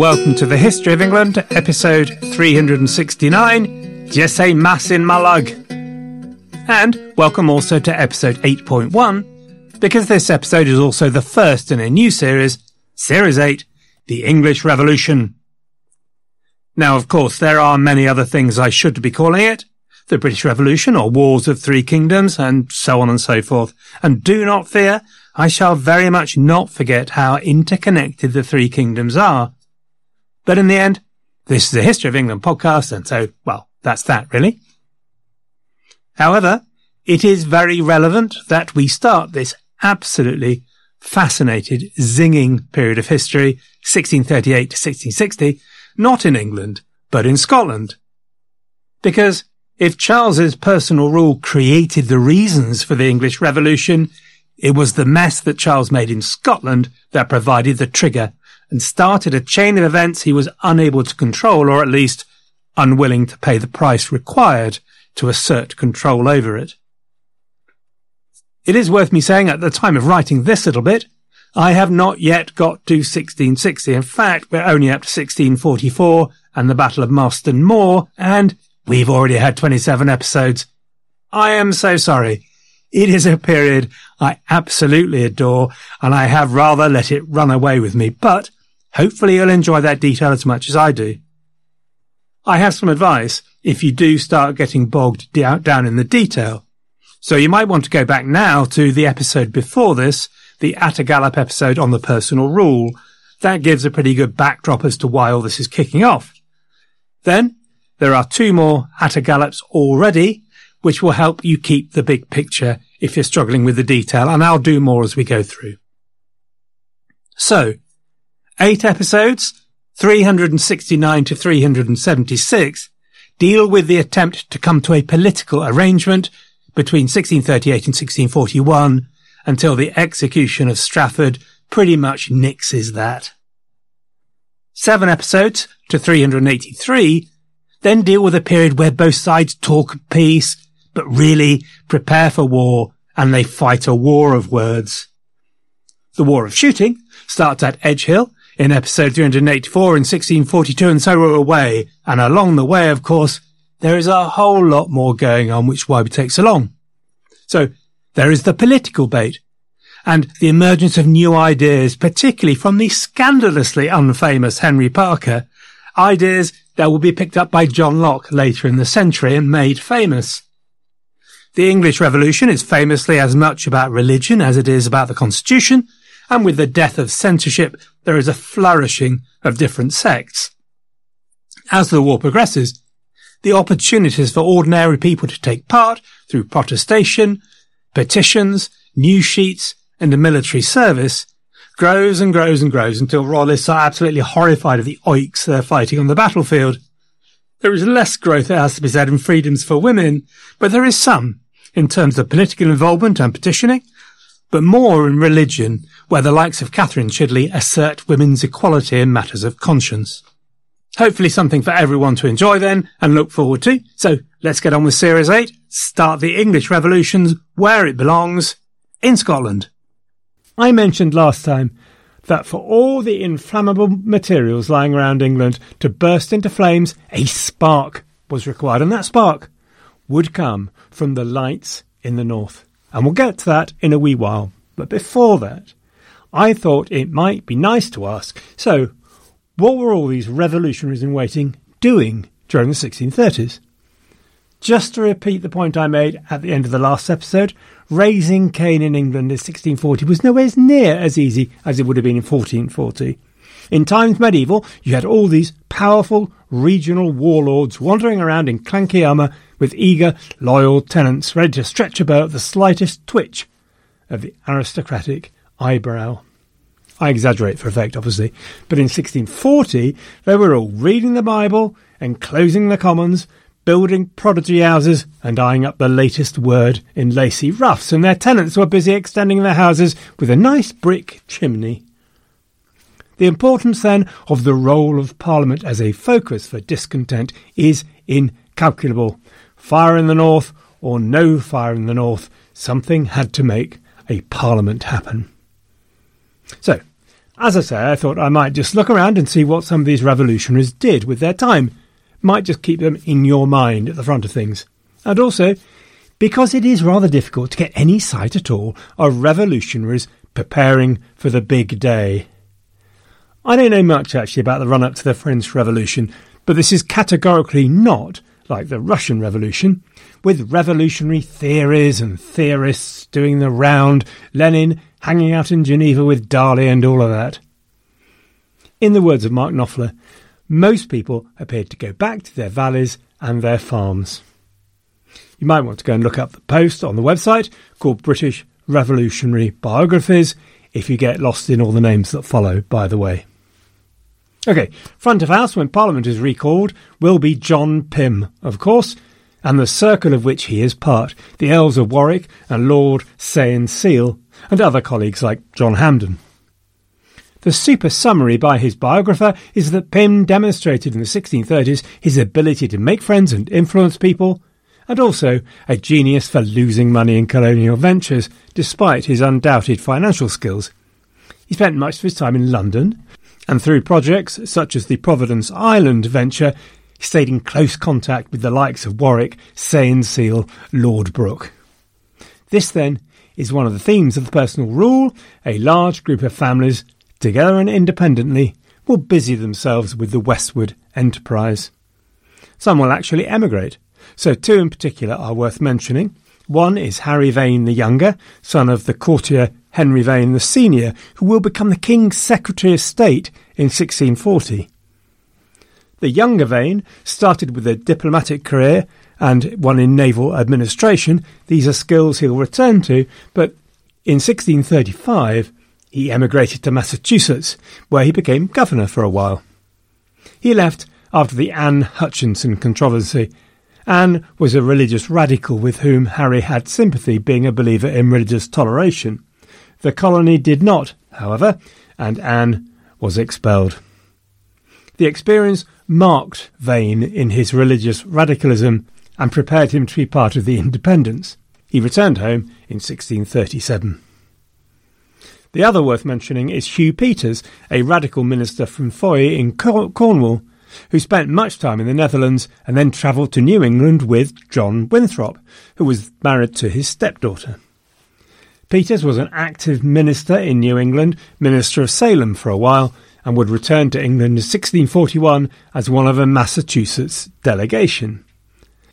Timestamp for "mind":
303.46-303.88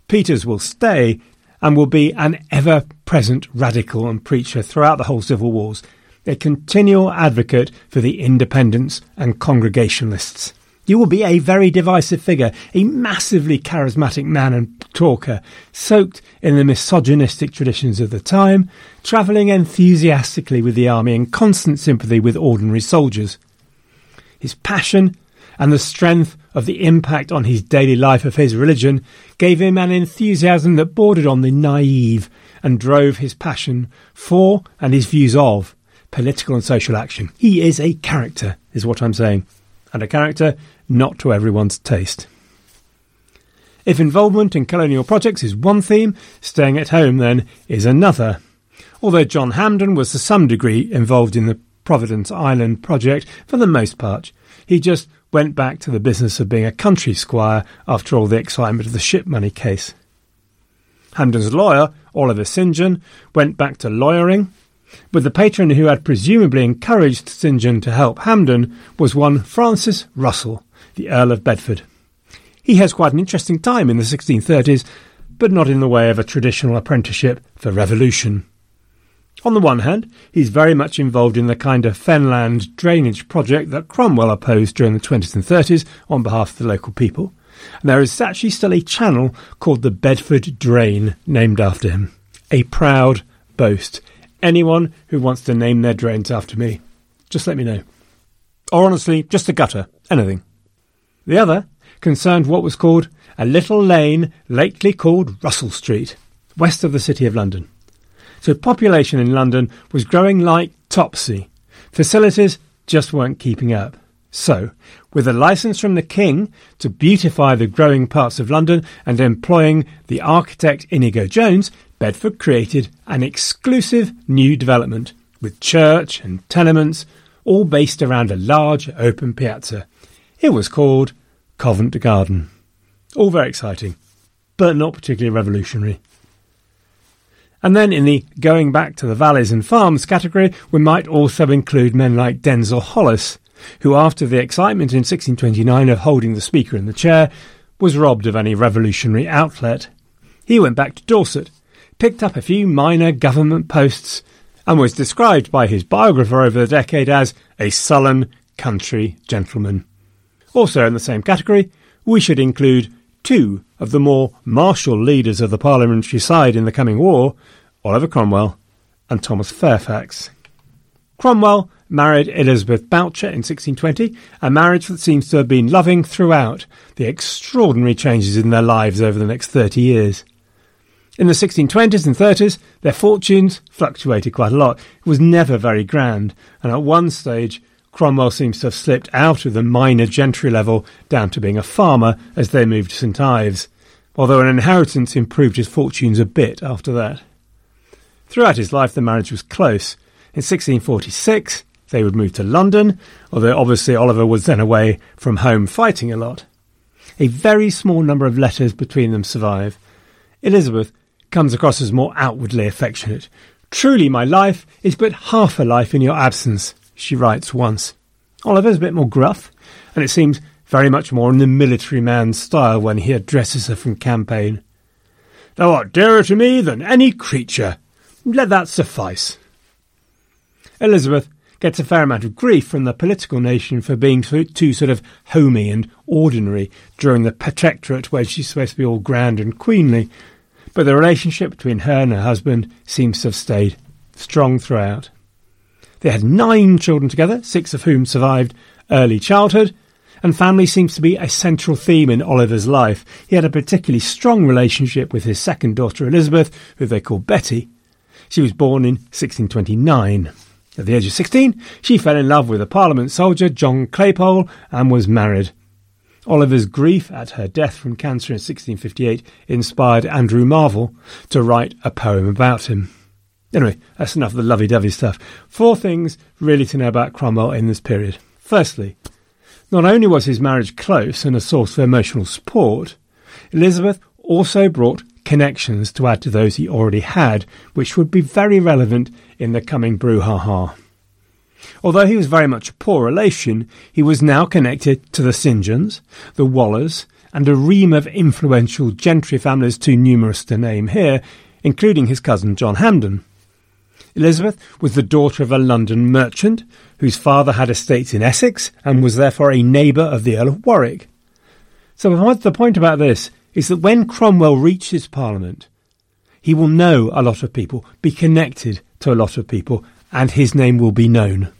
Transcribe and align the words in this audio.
Peters 0.08 0.48
will 0.48 0.58
stay 0.58 1.20
and 1.62 1.78
will 1.78 1.86
be 1.86 2.12
an 2.14 2.44
ever 2.50 2.86
present 3.06 3.48
radical 3.54 4.10
and 4.10 4.26
preacher 4.26 4.64
throughout 4.64 4.98
the 4.98 5.04
whole 5.04 5.22
Civil 5.22 5.52
Wars, 5.52 5.84
a 6.26 6.36
continual 6.36 7.12
advocate 7.12 7.70
for 7.88 8.02
the 8.02 8.20
independents 8.20 9.02
and 9.16 9.40
Congregationalists. 9.40 10.56
You 10.88 10.98
will 10.98 11.06
be 11.06 11.24
a 11.24 11.40
very 11.40 11.70
divisive 11.70 12.22
figure, 12.22 12.52
a 12.74 12.86
massively 12.86 13.60
charismatic 13.60 14.24
man 14.24 14.54
and 14.54 14.86
talker, 14.94 15.42
soaked 15.74 16.22
in 16.42 16.56
the 16.56 16.64
misogynistic 16.64 17.52
traditions 17.52 18.00
of 18.00 18.10
the 18.10 18.22
time, 18.22 18.70
travelling 19.04 19.50
enthusiastically 19.50 20.62
with 20.62 20.76
the 20.76 20.88
army 20.88 21.14
in 21.14 21.26
constant 21.26 21.80
sympathy 21.80 22.22
with 22.22 22.38
ordinary 22.38 22.80
soldiers. 22.80 23.38
His 24.40 24.56
passion 24.56 25.16
and 25.60 25.74
the 25.74 25.80
strength 25.80 26.38
of 26.54 26.66
the 26.66 26.84
impact 26.86 27.34
on 27.34 27.44
his 27.44 27.62
daily 27.62 27.96
life 27.96 28.24
of 28.24 28.38
his 28.38 28.56
religion 28.56 29.04
gave 29.38 29.62
him 29.62 29.78
an 29.78 29.92
enthusiasm 29.92 30.78
that 30.78 30.96
bordered 30.96 31.28
on 31.28 31.42
the 31.42 31.52
naive 31.52 32.30
and 32.64 32.80
drove 32.80 33.18
his 33.18 33.34
passion 33.34 33.92
for 34.14 34.64
and 34.80 34.94
his 34.94 35.06
views 35.06 35.36
of 35.36 35.76
political 36.12 36.56
and 36.56 36.64
social 36.64 36.96
action. 36.96 37.30
He 37.38 37.62
is 37.62 37.80
a 37.80 37.94
character, 37.96 38.56
is 38.74 38.86
what 38.86 39.02
I'm 39.02 39.14
saying, 39.14 39.46
and 39.94 40.02
a 40.02 40.08
character 40.08 40.56
not 40.90 41.20
to 41.20 41.34
everyone's 41.34 41.80
taste. 41.80 42.28
If 43.86 44.00
involvement 44.00 44.56
in 44.56 44.66
colonial 44.66 45.04
projects 45.04 45.44
is 45.44 45.56
one 45.56 45.82
theme, 45.82 46.16
staying 46.42 46.78
at 46.78 46.90
home 46.90 47.18
then 47.18 47.48
is 47.68 47.86
another. 47.86 48.40
Although 49.02 49.24
John 49.24 49.52
Hampden 49.52 49.96
was 49.96 50.12
to 50.12 50.20
some 50.20 50.48
degree 50.48 50.92
involved 50.92 51.36
in 51.36 51.46
the 51.46 51.60
Providence 51.86 52.32
Island 52.32 52.84
project 52.84 53.26
for 53.48 53.56
the 53.56 53.66
most 53.66 53.98
part, 53.98 54.34
he 54.66 54.82
just 54.82 55.08
went 55.32 55.56
back 55.56 55.80
to 55.80 55.92
the 55.92 56.02
business 56.02 56.40
of 56.40 56.50
being 56.50 56.66
a 56.66 56.72
country 56.72 57.14
squire 57.14 57.64
after 57.88 58.16
all 58.16 58.28
the 58.28 58.38
excitement 58.38 58.88
of 58.88 58.94
the 58.94 59.00
ship 59.00 59.26
money 59.26 59.50
case. 59.50 59.94
Hampden's 61.14 61.54
lawyer, 61.54 61.94
Oliver 62.14 62.44
St. 62.44 62.76
John, 62.76 63.02
went 63.34 63.56
back 63.56 63.78
to 63.78 63.90
lawyering, 63.90 64.52
but 65.12 65.24
the 65.24 65.32
patron 65.32 65.70
who 65.70 65.86
had 65.86 66.04
presumably 66.04 66.64
encouraged 66.64 67.30
St. 67.30 67.62
John 67.62 67.82
to 67.82 67.92
help 67.92 68.20
Hampden 68.20 68.78
was 69.00 69.16
one 69.16 69.40
Francis 69.40 70.08
Russell, 70.16 70.64
the 70.98 71.10
Earl 71.10 71.32
of 71.32 71.44
Bedford. 71.44 71.84
He 72.62 72.76
has 72.76 72.92
quite 72.92 73.14
an 73.14 73.20
interesting 73.20 73.60
time 73.60 73.90
in 73.90 73.96
the 73.96 74.04
1630s, 74.04 74.84
but 75.38 75.52
not 75.52 75.70
in 75.70 75.80
the 75.80 75.88
way 75.88 76.10
of 76.10 76.20
a 76.20 76.24
traditional 76.24 76.76
apprenticeship 76.76 77.40
for 77.56 77.72
revolution. 77.72 78.46
On 79.46 79.54
the 79.54 79.60
one 79.60 79.80
hand, 79.80 80.12
he's 80.32 80.50
very 80.50 80.74
much 80.74 81.00
involved 81.00 81.38
in 81.38 81.48
the 81.48 81.56
kind 81.56 81.86
of 81.86 81.98
fenland 81.98 82.76
drainage 82.76 83.30
project 83.30 83.70
that 83.70 83.88
Cromwell 83.88 84.32
opposed 84.32 84.76
during 84.76 84.94
the 84.94 85.00
20s 85.00 85.36
and 85.36 85.44
30s 85.44 85.86
on 86.10 86.24
behalf 86.24 86.52
of 86.52 86.58
the 86.58 86.68
local 86.68 86.92
people. 86.92 87.32
And 87.82 87.90
there 87.90 88.02
is 88.02 88.20
actually 88.20 88.50
still 88.50 88.74
a 88.74 88.82
channel 88.82 89.34
called 89.60 89.84
the 89.84 89.92
Bedford 89.92 90.60
Drain 90.60 91.16
named 91.26 91.62
after 91.62 91.90
him. 91.90 92.12
A 92.52 92.64
proud 92.64 93.22
boast. 93.56 94.02
Anyone 94.42 94.94
who 95.08 95.20
wants 95.20 95.42
to 95.42 95.54
name 95.54 95.82
their 95.82 95.94
drains 95.94 96.32
after 96.32 96.58
me, 96.58 96.82
just 97.30 97.48
let 97.48 97.58
me 97.58 97.64
know. 97.64 97.84
Or 98.72 98.86
honestly, 98.86 99.24
just 99.24 99.50
a 99.50 99.54
gutter, 99.54 99.88
anything. 100.10 100.44
The 101.28 101.38
other 101.38 101.68
concerned 102.02 102.48
what 102.48 102.64
was 102.64 102.76
called 102.76 103.10
a 103.38 103.46
little 103.46 103.84
lane 103.84 104.34
lately 104.48 104.94
called 104.94 105.44
Russell 105.44 105.70
Street, 105.70 106.16
west 106.58 106.84
of 106.84 106.94
the 106.94 107.00
City 107.00 107.26
of 107.26 107.36
London. 107.36 107.70
So 108.42 108.54
population 108.54 109.20
in 109.20 109.34
London 109.34 109.70
was 109.92 110.06
growing 110.06 110.40
like 110.40 110.72
topsy. 110.90 111.50
Facilities 111.92 112.58
just 112.86 113.14
weren't 113.14 113.40
keeping 113.40 113.74
up. 113.74 113.98
So, 114.32 114.72
with 115.14 115.28
a 115.28 115.34
license 115.34 115.80
from 115.80 115.96
the 115.96 116.02
King 116.02 116.54
to 116.80 116.90
beautify 116.90 117.56
the 117.56 117.68
growing 117.68 118.08
parts 118.08 118.40
of 118.40 118.50
London 118.50 118.86
and 119.06 119.20
employing 119.20 119.86
the 120.08 120.22
architect 120.22 120.86
Inigo 120.90 121.28
Jones, 121.28 121.72
Bedford 121.98 122.38
created 122.38 122.90
an 123.08 123.24
exclusive 123.24 124.14
new 124.30 124.56
development 124.56 125.14
with 125.42 125.60
church 125.60 126.22
and 126.22 126.48
tenements, 126.50 127.06
all 127.46 127.66
based 127.66 128.02
around 128.02 128.32
a 128.32 128.36
large 128.36 128.90
open 128.98 129.34
piazza. 129.34 129.88
It 130.40 130.50
was 130.50 130.70
called 130.70 131.14
Covent 131.58 132.00
Garden. 132.00 132.50
All 133.16 133.32
very 133.32 133.50
exciting, 133.50 133.96
but 134.56 134.76
not 134.76 134.94
particularly 134.94 135.36
revolutionary. 135.36 136.00
And 137.64 137.76
then 137.76 137.92
in 137.92 138.06
the 138.06 138.24
going 138.40 138.72
back 138.72 138.96
to 138.98 139.08
the 139.08 139.16
valleys 139.16 139.52
and 139.52 139.66
farms 139.66 140.06
category, 140.06 140.54
we 140.70 140.80
might 140.80 141.08
also 141.08 141.50
include 141.50 141.96
men 141.96 142.16
like 142.16 142.42
Denzil 142.42 142.82
Holles, 142.82 143.40
who, 143.82 143.96
after 143.96 144.28
the 144.28 144.38
excitement 144.38 144.94
in 144.94 145.00
1629 145.00 145.90
of 145.90 146.00
holding 146.00 146.36
the 146.36 146.42
Speaker 146.42 146.78
in 146.78 146.86
the 146.86 146.94
chair, 146.94 147.32
was 147.80 147.98
robbed 147.98 148.28
of 148.28 148.36
any 148.36 148.54
revolutionary 148.54 149.28
outlet. 149.28 149.90
He 150.46 150.60
went 150.60 150.76
back 150.76 150.94
to 150.96 151.04
Dorset, 151.06 151.50
picked 151.98 152.22
up 152.22 152.36
a 152.36 152.44
few 152.44 152.68
minor 152.68 153.12
government 153.12 153.70
posts, 153.70 154.22
and 154.68 154.80
was 154.80 154.94
described 154.94 155.52
by 155.52 155.66
his 155.66 155.84
biographer 155.84 156.44
over 156.44 156.60
the 156.60 156.68
decade 156.68 157.10
as 157.10 157.34
a 157.60 157.72
sullen 157.72 158.30
country 158.56 159.18
gentleman. 159.28 159.84
Also 160.54 160.86
in 160.86 160.94
the 160.94 161.00
same 161.00 161.22
category, 161.22 161.70
we 162.06 162.20
should 162.20 162.40
include 162.40 162.94
two 163.24 163.64
of 163.80 163.92
the 163.92 164.00
more 164.00 164.32
martial 164.46 165.02
leaders 165.02 165.42
of 165.42 165.50
the 165.50 165.58
parliamentary 165.58 166.20
side 166.20 166.56
in 166.56 166.66
the 166.66 166.72
coming 166.72 166.98
war, 166.98 167.36
Oliver 167.84 168.08
Cromwell 168.08 168.58
and 169.10 169.22
Thomas 169.22 169.52
Fairfax. 169.52 170.30
Cromwell 171.18 171.70
married 171.90 172.28
Elizabeth 172.28 172.90
Bourchier 172.90 173.30
in 173.30 173.40
1620, 173.40 174.16
a 174.42 174.50
marriage 174.50 174.88
that 174.88 175.00
seems 175.00 175.30
to 175.30 175.38
have 175.38 175.48
been 175.48 175.68
loving 175.68 176.04
throughout 176.04 176.66
the 176.96 177.06
extraordinary 177.06 177.96
changes 177.96 178.38
in 178.38 178.50
their 178.50 178.62
lives 178.62 179.02
over 179.02 179.18
the 179.18 179.26
next 179.26 179.48
30 179.48 179.82
years. 179.82 180.24
In 181.18 181.28
the 181.28 181.34
1620s 181.34 182.06
and 182.06 182.16
30s, 182.16 182.60
their 182.82 182.94
fortunes 182.94 183.62
fluctuated 183.72 184.34
quite 184.34 184.52
a 184.52 184.58
lot. 184.58 184.78
It 185.00 185.06
was 185.06 185.20
never 185.20 185.58
very 185.58 185.84
grand, 185.84 186.36
and 186.62 186.72
at 186.72 186.84
one 186.84 187.10
stage, 187.10 187.62
Cromwell 187.98 188.30
seems 188.30 188.60
to 188.60 188.68
have 188.68 188.76
slipped 188.76 189.10
out 189.12 189.44
of 189.48 189.54
the 189.54 189.64
minor 189.64 190.06
gentry 190.06 190.52
level 190.52 190.86
down 191.10 191.32
to 191.32 191.42
being 191.42 191.58
a 191.58 191.64
farmer 191.64 192.16
as 192.36 192.52
they 192.52 192.64
moved 192.64 192.92
to 192.92 192.96
St 192.96 193.20
Ives, 193.20 193.70
although 194.16 194.40
an 194.40 194.46
inheritance 194.46 195.16
improved 195.16 195.58
his 195.58 195.68
fortunes 195.68 196.20
a 196.20 196.26
bit 196.26 196.62
after 196.62 196.92
that. 196.92 197.24
Throughout 198.28 198.58
his 198.58 198.72
life, 198.72 198.94
the 198.94 199.02
marriage 199.02 199.32
was 199.32 199.42
close. 199.42 199.96
In 200.36 200.44
1646, 200.44 201.64
they 201.90 202.04
would 202.04 202.16
move 202.16 202.34
to 202.34 202.44
London, 202.44 203.00
although 203.34 203.58
obviously 203.58 203.96
Oliver 203.96 204.28
was 204.28 204.46
then 204.46 204.60
away 204.60 205.00
from 205.16 205.38
home 205.38 205.66
fighting 205.66 206.14
a 206.14 206.18
lot. 206.18 206.46
A 207.20 207.26
very 207.26 207.72
small 207.72 208.04
number 208.04 208.28
of 208.28 208.38
letters 208.38 208.74
between 208.74 209.12
them 209.12 209.24
survive. 209.24 209.80
Elizabeth 210.44 210.92
comes 211.32 211.52
across 211.52 211.82
as 211.82 211.92
more 211.92 212.14
outwardly 212.16 212.68
affectionate. 212.68 213.28
Truly, 213.72 214.08
my 214.08 214.24
life 214.24 214.68
is 214.84 214.96
but 214.96 215.14
half 215.14 215.58
a 215.58 215.64
life 215.64 215.96
in 215.96 216.02
your 216.04 216.16
absence, 216.16 216.76
she 216.98 217.16
writes 217.16 217.54
once. 217.54 217.94
Oliver's 218.44 218.78
a 218.78 218.82
bit 218.82 218.94
more 218.94 219.08
gruff, 219.08 219.52
and 219.96 220.04
it 220.04 220.10
seems 220.10 220.42
very 220.66 220.90
much 220.90 221.14
more 221.14 221.30
in 221.30 221.38
the 221.38 221.48
military 221.48 222.02
man's 222.02 222.42
style 222.42 222.80
when 222.80 222.98
he 222.98 223.14
addresses 223.14 223.68
her 223.68 223.76
from 223.76 223.96
campaign. 223.96 224.62
Thou 225.56 225.72
art 225.74 225.94
dearer 225.94 226.24
to 226.24 226.36
me 226.36 226.62
than 226.62 226.82
any 226.82 227.12
creature. 227.12 227.78
Let 228.26 228.50
that 228.50 228.68
suffice. 228.68 229.38
Elizabeth 230.82 231.30
gets 231.60 231.80
a 231.80 231.84
fair 231.84 232.04
amount 232.04 232.24
of 232.24 232.36
grief 232.36 232.68
from 232.68 232.84
the 232.84 232.94
political 232.94 233.40
nation 233.40 233.82
for 233.82 233.96
being 233.96 234.22
too 234.22 234.74
sort 234.74 234.90
of 234.90 235.02
homey 235.28 235.70
and 235.70 235.90
ordinary 236.06 236.70
during 236.98 237.24
the 237.24 237.32
protectorate 237.32 238.12
where 238.12 238.24
she's 238.24 238.48
supposed 238.48 238.72
to 238.72 238.78
be 238.78 238.86
all 238.86 239.00
grand 239.00 239.40
and 239.40 239.58
queenly. 239.58 240.10
But 240.74 240.86
the 240.86 240.96
relationship 240.96 241.50
between 241.52 241.80
her 241.80 242.02
and 242.02 242.12
her 242.12 242.22
husband 242.22 242.72
seems 242.86 243.22
to 243.22 243.30
have 243.30 243.36
stayed 243.36 243.78
strong 244.16 244.60
throughout. 244.60 245.10
They 246.00 246.12
had 246.12 246.24
nine 246.24 246.78
children 246.78 247.10
together, 247.10 247.42
six 247.44 247.74
of 247.74 247.84
whom 247.84 248.06
survived 248.06 248.54
early 248.90 249.20
childhood, 249.20 249.76
and 250.24 250.36
family 250.36 250.66
seems 250.66 250.96
to 250.96 251.02
be 251.02 251.16
a 251.16 251.30
central 251.30 251.76
theme 251.76 252.10
in 252.10 252.22
Oliver's 252.22 252.68
life. 252.68 253.06
He 253.28 253.36
had 253.36 253.46
a 253.46 253.50
particularly 253.50 254.00
strong 254.00 254.46
relationship 254.46 255.14
with 255.14 255.24
his 255.24 255.40
second 255.40 255.76
daughter 255.76 256.08
Elizabeth, 256.08 256.52
who 256.78 256.86
they 256.86 257.02
called 257.02 257.28
Betty. 257.28 257.70
She 258.30 258.42
was 258.42 258.54
born 258.54 258.84
in 258.86 258.96
1629. 258.96 260.32
At 260.78 260.86
the 260.86 260.94
age 260.94 261.06
of 261.06 261.14
16, 261.14 261.60
she 261.82 261.98
fell 261.98 262.16
in 262.16 262.28
love 262.28 262.50
with 262.50 262.62
a 262.62 262.68
Parliament 262.68 263.12
soldier, 263.12 263.50
John 263.50 263.88
Claypole, 263.88 264.48
and 264.72 264.92
was 264.92 265.08
married. 265.08 265.52
Oliver's 266.28 266.66
grief 266.66 267.10
at 267.12 267.32
her 267.32 267.48
death 267.48 267.76
from 267.76 267.96
cancer 267.96 268.34
in 268.34 268.36
1658 268.36 269.24
inspired 269.48 270.06
Andrew 270.06 270.46
Marvell 270.46 270.94
to 271.30 271.42
write 271.42 271.74
a 271.84 271.92
poem 271.92 272.28
about 272.28 272.70
him. 272.70 272.94
Anyway, 273.54 273.78
that's 273.98 274.16
enough 274.16 274.32
of 274.32 274.38
the 274.38 274.44
lovey-dovey 274.44 274.90
stuff. 274.90 275.18
Four 275.48 275.76
things 275.76 276.18
really 276.40 276.66
to 276.66 276.78
know 276.78 276.88
about 276.88 277.14
Cromwell 277.14 277.52
in 277.52 277.68
this 277.68 277.80
period. 277.80 278.18
Firstly, 278.40 278.98
not 279.72 279.86
only 279.86 280.08
was 280.08 280.26
his 280.26 280.40
marriage 280.40 280.76
close 280.76 281.26
and 281.26 281.36
a 281.36 281.42
source 281.42 281.78
of 281.78 281.84
emotional 281.84 282.26
support, 282.26 282.96
Elizabeth 283.52 284.00
also 284.20 284.70
brought 284.70 285.04
connections 285.24 285.92
to 285.94 286.08
add 286.08 286.22
to 286.22 286.30
those 286.30 286.56
he 286.56 286.68
already 286.68 287.02
had, 287.02 287.46
which 287.74 287.98
would 287.98 288.10
be 288.10 288.22
very 288.22 288.60
relevant 288.60 289.10
in 289.40 289.52
the 289.52 289.62
coming 289.62 289.98
brouhaha. 289.98 290.76
Although 291.84 292.06
he 292.06 292.16
was 292.16 292.28
very 292.28 292.48
much 292.48 292.70
a 292.70 292.74
poor 292.76 293.06
relation, 293.06 293.68
he 293.92 294.04
was 294.04 294.22
now 294.22 294.46
connected 294.46 295.12
to 295.14 295.22
the 295.22 295.34
St. 295.34 295.64
Johns, 295.64 296.02
the 296.36 296.46
Wallers, 296.46 297.06
and 297.34 297.48
a 297.48 297.56
ream 297.56 297.94
of 297.94 298.08
influential 298.08 298.92
gentry 298.92 299.38
families 299.38 299.78
too 299.78 299.98
numerous 299.98 300.46
to 300.46 300.58
name 300.58 300.88
here, 300.88 301.22
including 301.64 302.08
his 302.08 302.20
cousin 302.20 302.56
John 302.56 302.76
Hampden. 302.76 303.24
Elizabeth 304.18 304.58
was 304.82 304.96
the 304.96 305.04
daughter 305.04 305.44
of 305.44 305.52
a 305.52 305.58
London 305.58 306.12
merchant 306.12 306.64
whose 307.00 307.16
father 307.16 307.54
had 307.54 307.70
estates 307.70 308.14
in 308.14 308.24
Essex 308.24 308.72
and 308.84 309.04
was 309.04 309.16
therefore 309.16 309.52
a 309.52 309.62
neighbour 309.62 310.02
of 310.02 310.24
the 310.24 310.38
Earl 310.38 310.48
of 310.50 310.66
Warwick. 310.66 311.08
So 311.96 312.34
the 312.34 312.52
point 312.52 312.78
about 312.78 313.00
this 313.00 313.32
is 313.54 313.68
that 313.70 313.78
when 313.78 314.08
Cromwell 314.08 314.58
reaches 314.58 315.08
Parliament, 315.08 315.68
he 316.42 316.54
will 316.54 316.68
know 316.68 317.10
a 317.14 317.22
lot 317.22 317.44
of 317.44 317.54
people, 317.54 317.86
be 318.02 318.12
connected 318.12 318.82
to 319.00 319.12
a 319.12 319.16
lot 319.16 319.38
of 319.38 319.48
people, 319.48 319.86
and 320.12 320.32
his 320.32 320.56
name 320.56 320.78
will 320.78 320.92
be 320.92 321.08
known. 321.08 321.52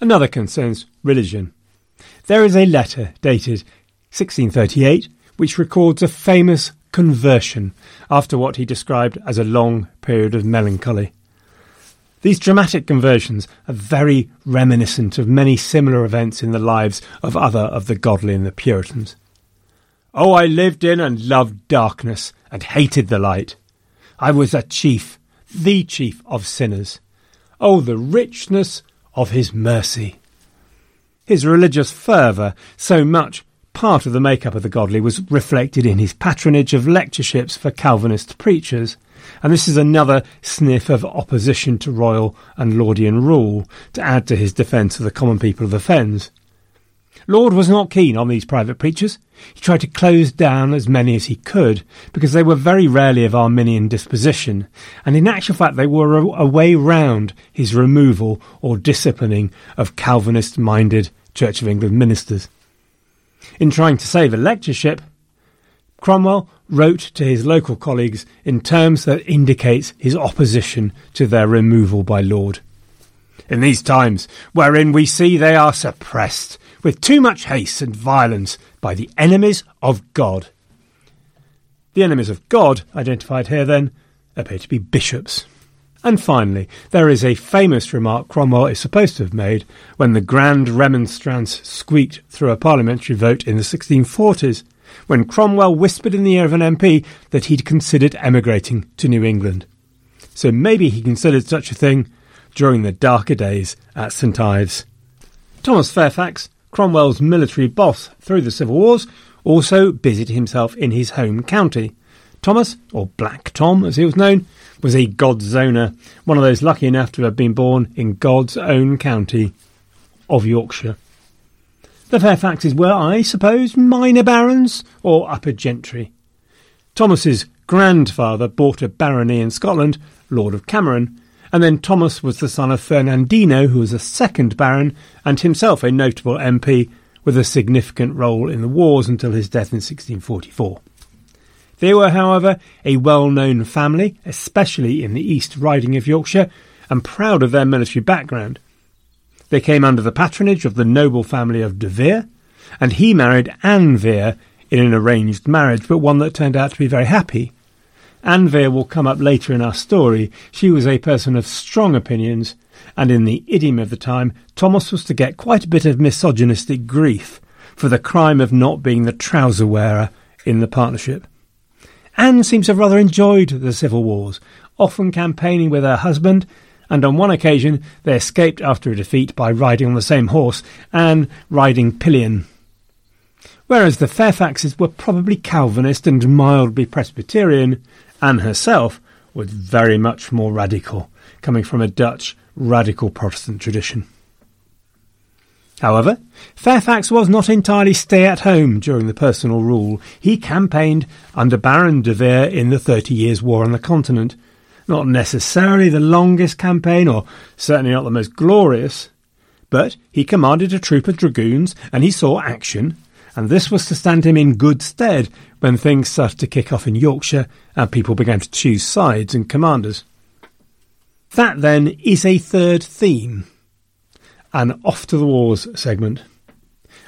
Another 0.00 0.28
concerns 0.28 0.86
religion. 1.02 1.52
There 2.26 2.44
is 2.44 2.56
a 2.56 2.66
letter 2.66 3.14
dated 3.20 3.64
1638 4.10 5.08
which 5.36 5.58
records 5.58 6.02
a 6.02 6.08
famous 6.08 6.72
conversion 6.92 7.74
after 8.10 8.36
what 8.36 8.56
he 8.56 8.64
described 8.64 9.18
as 9.26 9.38
a 9.38 9.44
long 9.44 9.88
period 10.02 10.34
of 10.34 10.44
melancholy. 10.44 11.12
These 12.22 12.38
dramatic 12.38 12.86
conversions 12.86 13.48
are 13.68 13.74
very 13.74 14.30
reminiscent 14.46 15.18
of 15.18 15.28
many 15.28 15.56
similar 15.56 16.04
events 16.04 16.42
in 16.42 16.52
the 16.52 16.58
lives 16.58 17.02
of 17.22 17.36
other 17.36 17.60
of 17.60 17.86
the 17.86 17.96
godly 17.96 18.32
and 18.34 18.46
the 18.46 18.52
Puritans. 18.52 19.16
Oh, 20.14 20.32
I 20.32 20.46
lived 20.46 20.84
in 20.84 21.00
and 21.00 21.28
loved 21.28 21.66
darkness 21.68 22.32
and 22.50 22.62
hated 22.62 23.08
the 23.08 23.18
light. 23.18 23.56
I 24.20 24.30
was 24.30 24.54
a 24.54 24.62
chief, 24.62 25.18
the 25.52 25.82
chief 25.82 26.22
of 26.24 26.46
sinners. 26.46 27.00
Oh, 27.60 27.80
the 27.80 27.98
richness 27.98 28.82
of 29.14 29.30
his 29.30 29.52
mercy. 29.52 30.20
His 31.24 31.44
religious 31.44 31.90
fervour, 31.90 32.54
so 32.76 33.04
much 33.04 33.44
part 33.72 34.06
of 34.06 34.12
the 34.12 34.20
makeup 34.20 34.54
of 34.54 34.62
the 34.62 34.68
godly, 34.68 35.00
was 35.00 35.28
reflected 35.30 35.86
in 35.86 35.98
his 35.98 36.12
patronage 36.12 36.72
of 36.72 36.86
lectureships 36.86 37.56
for 37.56 37.70
Calvinist 37.70 38.38
preachers. 38.38 38.96
And 39.42 39.52
this 39.52 39.66
is 39.68 39.76
another 39.76 40.22
sniff 40.40 40.88
of 40.88 41.04
opposition 41.04 41.78
to 41.78 41.90
royal 41.90 42.36
and 42.56 42.74
Laudian 42.74 43.24
rule 43.24 43.66
to 43.94 44.02
add 44.02 44.26
to 44.28 44.36
his 44.36 44.52
defence 44.52 44.98
of 44.98 45.04
the 45.04 45.10
common 45.10 45.38
people 45.38 45.64
of 45.64 45.70
the 45.70 45.80
fens. 45.80 46.30
Laud 47.26 47.52
was 47.52 47.68
not 47.68 47.90
keen 47.90 48.16
on 48.16 48.28
these 48.28 48.44
private 48.44 48.78
preachers. 48.78 49.18
He 49.54 49.60
tried 49.60 49.80
to 49.82 49.86
close 49.86 50.32
down 50.32 50.74
as 50.74 50.88
many 50.88 51.14
as 51.14 51.26
he 51.26 51.36
could, 51.36 51.82
because 52.12 52.32
they 52.32 52.42
were 52.42 52.54
very 52.54 52.86
rarely 52.86 53.24
of 53.24 53.34
Arminian 53.34 53.88
disposition, 53.88 54.66
and 55.04 55.16
in 55.16 55.28
actual 55.28 55.54
fact 55.54 55.76
they 55.76 55.86
were 55.86 56.18
a, 56.18 56.24
a 56.24 56.46
way 56.46 56.74
round 56.74 57.32
his 57.52 57.74
removal 57.74 58.40
or 58.60 58.76
disciplining 58.76 59.52
of 59.76 59.96
Calvinist 59.96 60.58
minded 60.58 61.10
Church 61.34 61.62
of 61.62 61.68
England 61.68 61.98
ministers. 61.98 62.48
In 63.58 63.70
trying 63.70 63.96
to 63.98 64.06
save 64.06 64.34
a 64.34 64.36
lectureship, 64.36 65.00
Cromwell 66.00 66.48
wrote 66.72 67.00
to 67.00 67.24
his 67.24 67.46
local 67.46 67.76
colleagues 67.76 68.26
in 68.44 68.60
terms 68.60 69.04
that 69.04 69.28
indicates 69.30 69.92
his 69.98 70.16
opposition 70.16 70.92
to 71.12 71.26
their 71.26 71.46
removal 71.46 72.02
by 72.02 72.22
Laud. 72.22 72.60
In 73.48 73.60
these 73.60 73.82
times, 73.82 74.26
wherein 74.54 74.92
we 74.92 75.04
see 75.04 75.36
they 75.36 75.54
are 75.54 75.74
suppressed 75.74 76.58
with 76.82 77.00
too 77.00 77.20
much 77.20 77.44
haste 77.44 77.82
and 77.82 77.94
violence 77.94 78.56
by 78.80 78.94
the 78.94 79.10
enemies 79.18 79.62
of 79.82 80.02
God. 80.14 80.48
The 81.92 82.02
enemies 82.02 82.30
of 82.30 82.48
God, 82.48 82.82
identified 82.96 83.48
here 83.48 83.66
then, 83.66 83.90
appear 84.34 84.58
to 84.58 84.68
be 84.68 84.78
bishops. 84.78 85.44
And 86.02 86.20
finally, 86.20 86.68
there 86.90 87.08
is 87.08 87.24
a 87.24 87.34
famous 87.34 87.92
remark 87.92 88.28
Cromwell 88.28 88.66
is 88.66 88.80
supposed 88.80 89.18
to 89.18 89.22
have 89.22 89.34
made 89.34 89.64
when 89.98 90.14
the 90.14 90.20
Grand 90.20 90.68
Remonstrance 90.68 91.60
squeaked 91.62 92.22
through 92.28 92.50
a 92.50 92.56
parliamentary 92.56 93.14
vote 93.14 93.46
in 93.46 93.56
the 93.56 93.62
1640s, 93.62 94.64
when 95.06 95.24
Cromwell 95.24 95.74
whispered 95.74 96.14
in 96.14 96.24
the 96.24 96.34
ear 96.34 96.44
of 96.44 96.52
an 96.52 96.60
MP 96.60 97.04
that 97.30 97.46
he'd 97.46 97.64
considered 97.64 98.16
emigrating 98.16 98.88
to 98.96 99.08
New 99.08 99.24
England. 99.24 99.66
So 100.34 100.50
maybe 100.50 100.88
he 100.88 101.02
considered 101.02 101.46
such 101.46 101.70
a 101.70 101.74
thing 101.74 102.10
during 102.54 102.82
the 102.82 102.92
darker 102.92 103.34
days 103.34 103.76
at 103.94 104.12
St 104.12 104.38
Ives. 104.38 104.86
Thomas 105.62 105.92
Fairfax 105.92 106.48
Cromwell's 106.72 107.20
military 107.20 107.68
boss 107.68 108.08
through 108.20 108.40
the 108.40 108.50
civil 108.50 108.74
wars, 108.76 109.06
also 109.44 109.92
busied 109.92 110.30
himself 110.30 110.74
in 110.76 110.90
his 110.90 111.10
home 111.10 111.42
county. 111.42 111.94
Thomas, 112.40 112.76
or 112.92 113.06
Black 113.18 113.52
Tom 113.52 113.84
as 113.84 113.96
he 113.96 114.06
was 114.06 114.16
known, 114.16 114.46
was 114.82 114.96
a 114.96 115.06
God's 115.06 115.54
owner, 115.54 115.92
one 116.24 116.38
of 116.38 116.42
those 116.42 116.62
lucky 116.62 116.86
enough 116.86 117.12
to 117.12 117.22
have 117.24 117.36
been 117.36 117.52
born 117.52 117.92
in 117.94 118.14
God's 118.14 118.56
own 118.56 118.96
county 118.96 119.52
of 120.30 120.46
Yorkshire. 120.46 120.96
The 122.12 122.18
Fairfaxes 122.18 122.74
were, 122.74 122.92
I 122.92 123.22
suppose, 123.22 123.74
minor 123.74 124.22
barons 124.22 124.84
or 125.02 125.30
upper 125.30 125.50
gentry. 125.50 126.12
Thomas's 126.94 127.46
grandfather 127.66 128.48
bought 128.48 128.82
a 128.82 128.88
barony 128.90 129.40
in 129.40 129.50
Scotland, 129.50 129.96
Lord 130.28 130.52
of 130.52 130.66
Cameron, 130.66 131.18
and 131.54 131.62
then 131.62 131.78
Thomas 131.78 132.22
was 132.22 132.38
the 132.38 132.50
son 132.50 132.70
of 132.70 132.82
Ferdinando, 132.82 133.68
who 133.68 133.78
was 133.78 133.94
a 133.94 133.98
second 133.98 134.58
baron 134.58 134.94
and 135.24 135.40
himself 135.40 135.82
a 135.82 135.90
notable 135.90 136.34
MP 136.34 136.90
with 137.24 137.38
a 137.38 137.44
significant 137.44 138.14
role 138.14 138.50
in 138.50 138.60
the 138.60 138.68
wars 138.68 139.08
until 139.08 139.32
his 139.32 139.48
death 139.48 139.72
in 139.72 139.78
1644. 139.78 140.82
They 141.78 141.94
were, 141.94 142.10
however, 142.10 142.58
a 142.84 142.98
well 142.98 143.30
known 143.30 143.64
family, 143.64 144.18
especially 144.26 145.02
in 145.02 145.14
the 145.14 145.26
East 145.26 145.56
Riding 145.56 145.96
of 145.96 146.06
Yorkshire, 146.06 146.50
and 146.90 147.02
proud 147.02 147.42
of 147.42 147.52
their 147.52 147.64
military 147.64 148.02
background. 148.02 148.58
They 149.52 149.60
came 149.60 149.84
under 149.84 150.00
the 150.00 150.12
patronage 150.12 150.64
of 150.64 150.76
the 150.76 150.84
noble 150.86 151.22
family 151.22 151.60
of 151.60 151.78
De 151.78 151.86
Vere, 151.86 152.26
and 152.80 152.94
he 152.94 153.12
married 153.12 153.54
Anne 153.62 153.98
Vere 153.98 154.38
in 154.70 154.78
an 154.78 154.94
arranged 154.94 155.46
marriage, 155.46 155.86
but 155.86 155.98
one 155.98 156.16
that 156.20 156.32
turned 156.32 156.56
out 156.56 156.70
to 156.70 156.78
be 156.78 156.86
very 156.86 157.04
happy. 157.04 157.52
Anne 158.22 158.48
Vere 158.48 158.70
will 158.70 158.86
come 158.86 159.06
up 159.06 159.20
later 159.20 159.52
in 159.52 159.60
our 159.60 159.74
story. 159.74 160.32
She 160.52 160.70
was 160.70 160.86
a 160.86 160.96
person 160.96 161.36
of 161.36 161.46
strong 161.46 161.94
opinions, 161.94 162.54
and 162.96 163.10
in 163.10 163.26
the 163.26 163.44
idiom 163.46 163.78
of 163.78 163.90
the 163.90 163.96
time, 163.98 164.32
Thomas 164.56 164.90
was 164.90 165.04
to 165.04 165.12
get 165.12 165.36
quite 165.36 165.64
a 165.64 165.68
bit 165.68 165.84
of 165.84 166.00
misogynistic 166.00 166.86
grief 166.86 167.38
for 167.76 167.90
the 167.90 167.98
crime 167.98 168.40
of 168.40 168.54
not 168.54 168.82
being 168.82 169.02
the 169.02 169.12
trouser 169.12 169.66
wearer 169.66 170.08
in 170.46 170.60
the 170.60 170.66
partnership. 170.66 171.26
Anne 172.16 172.42
seems 172.42 172.64
to 172.66 172.72
have 172.72 172.78
rather 172.78 172.96
enjoyed 172.96 173.50
the 173.50 173.74
civil 173.74 174.02
wars, 174.02 174.40
often 174.78 175.12
campaigning 175.12 175.68
with 175.68 175.82
her 175.82 175.96
husband, 175.96 176.46
and 176.92 177.06
on 177.06 177.16
one 177.16 177.30
occasion 177.30 177.82
they 178.02 178.14
escaped 178.14 178.60
after 178.60 178.90
a 178.90 178.94
defeat 178.94 179.34
by 179.34 179.50
riding 179.50 179.88
on 179.88 179.94
the 179.94 180.02
same 180.02 180.26
horse, 180.26 180.62
Anne 180.92 181.26
riding 181.48 181.98
pillion. 181.98 182.44
Whereas 183.66 183.96
the 183.96 184.06
Fairfaxes 184.06 184.78
were 184.78 184.88
probably 184.88 185.36
Calvinist 185.36 186.06
and 186.06 186.36
mildly 186.36 186.84
Presbyterian, 186.84 187.82
Anne 188.20 188.40
herself 188.40 189.00
was 189.32 189.48
very 189.48 189.96
much 189.96 190.32
more 190.32 190.52
radical, 190.52 191.10
coming 191.40 191.64
from 191.64 191.80
a 191.80 191.88
Dutch 191.88 192.36
radical 192.54 193.08
Protestant 193.08 193.62
tradition. 193.62 194.06
However, 195.80 196.18
Fairfax 196.54 197.10
was 197.10 197.30
not 197.30 197.48
entirely 197.48 197.94
stay 197.94 198.26
at 198.26 198.40
home 198.40 198.80
during 198.80 199.06
the 199.06 199.14
personal 199.14 199.62
rule. 199.62 199.98
He 200.20 200.36
campaigned 200.36 201.06
under 201.34 201.56
Baron 201.56 202.02
de 202.02 202.12
Vere 202.12 202.50
in 202.50 202.68
the 202.68 202.78
Thirty 202.78 203.14
Years' 203.14 203.42
War 203.42 203.64
on 203.64 203.72
the 203.72 203.78
continent. 203.78 204.36
Not 204.88 205.06
necessarily 205.06 205.88
the 205.88 206.00
longest 206.00 206.58
campaign, 206.58 207.08
or 207.08 207.24
certainly 207.56 207.92
not 207.92 208.04
the 208.04 208.10
most 208.10 208.34
glorious, 208.34 209.10
but 209.70 209.96
he 210.10 210.24
commanded 210.24 210.72
a 210.72 210.78
troop 210.78 211.08
of 211.08 211.16
dragoons 211.16 211.74
and 211.92 212.04
he 212.04 212.10
saw 212.10 212.40
action 212.40 212.96
and 213.34 213.48
this 213.48 213.70
was 213.70 213.86
to 213.86 213.94
stand 213.94 214.26
him 214.26 214.36
in 214.36 214.56
good 214.56 214.82
stead 214.82 215.28
when 215.60 215.76
things 215.76 216.08
started 216.08 216.38
to 216.40 216.46
kick 216.46 216.72
off 216.72 216.86
in 216.86 216.94
Yorkshire 216.94 217.46
and 217.74 217.90
people 217.90 218.14
began 218.14 218.40
to 218.40 218.50
choose 218.50 218.82
sides 218.82 219.34
and 219.34 219.48
commanders. 219.48 220.04
That 221.34 221.60
then 221.60 221.88
is 222.04 222.26
a 222.26 222.36
third 222.36 222.82
theme, 222.82 223.46
an 224.52 224.80
off 224.84 225.06
to 225.06 225.16
the 225.16 225.26
wars 225.26 225.66
segment. 225.74 226.22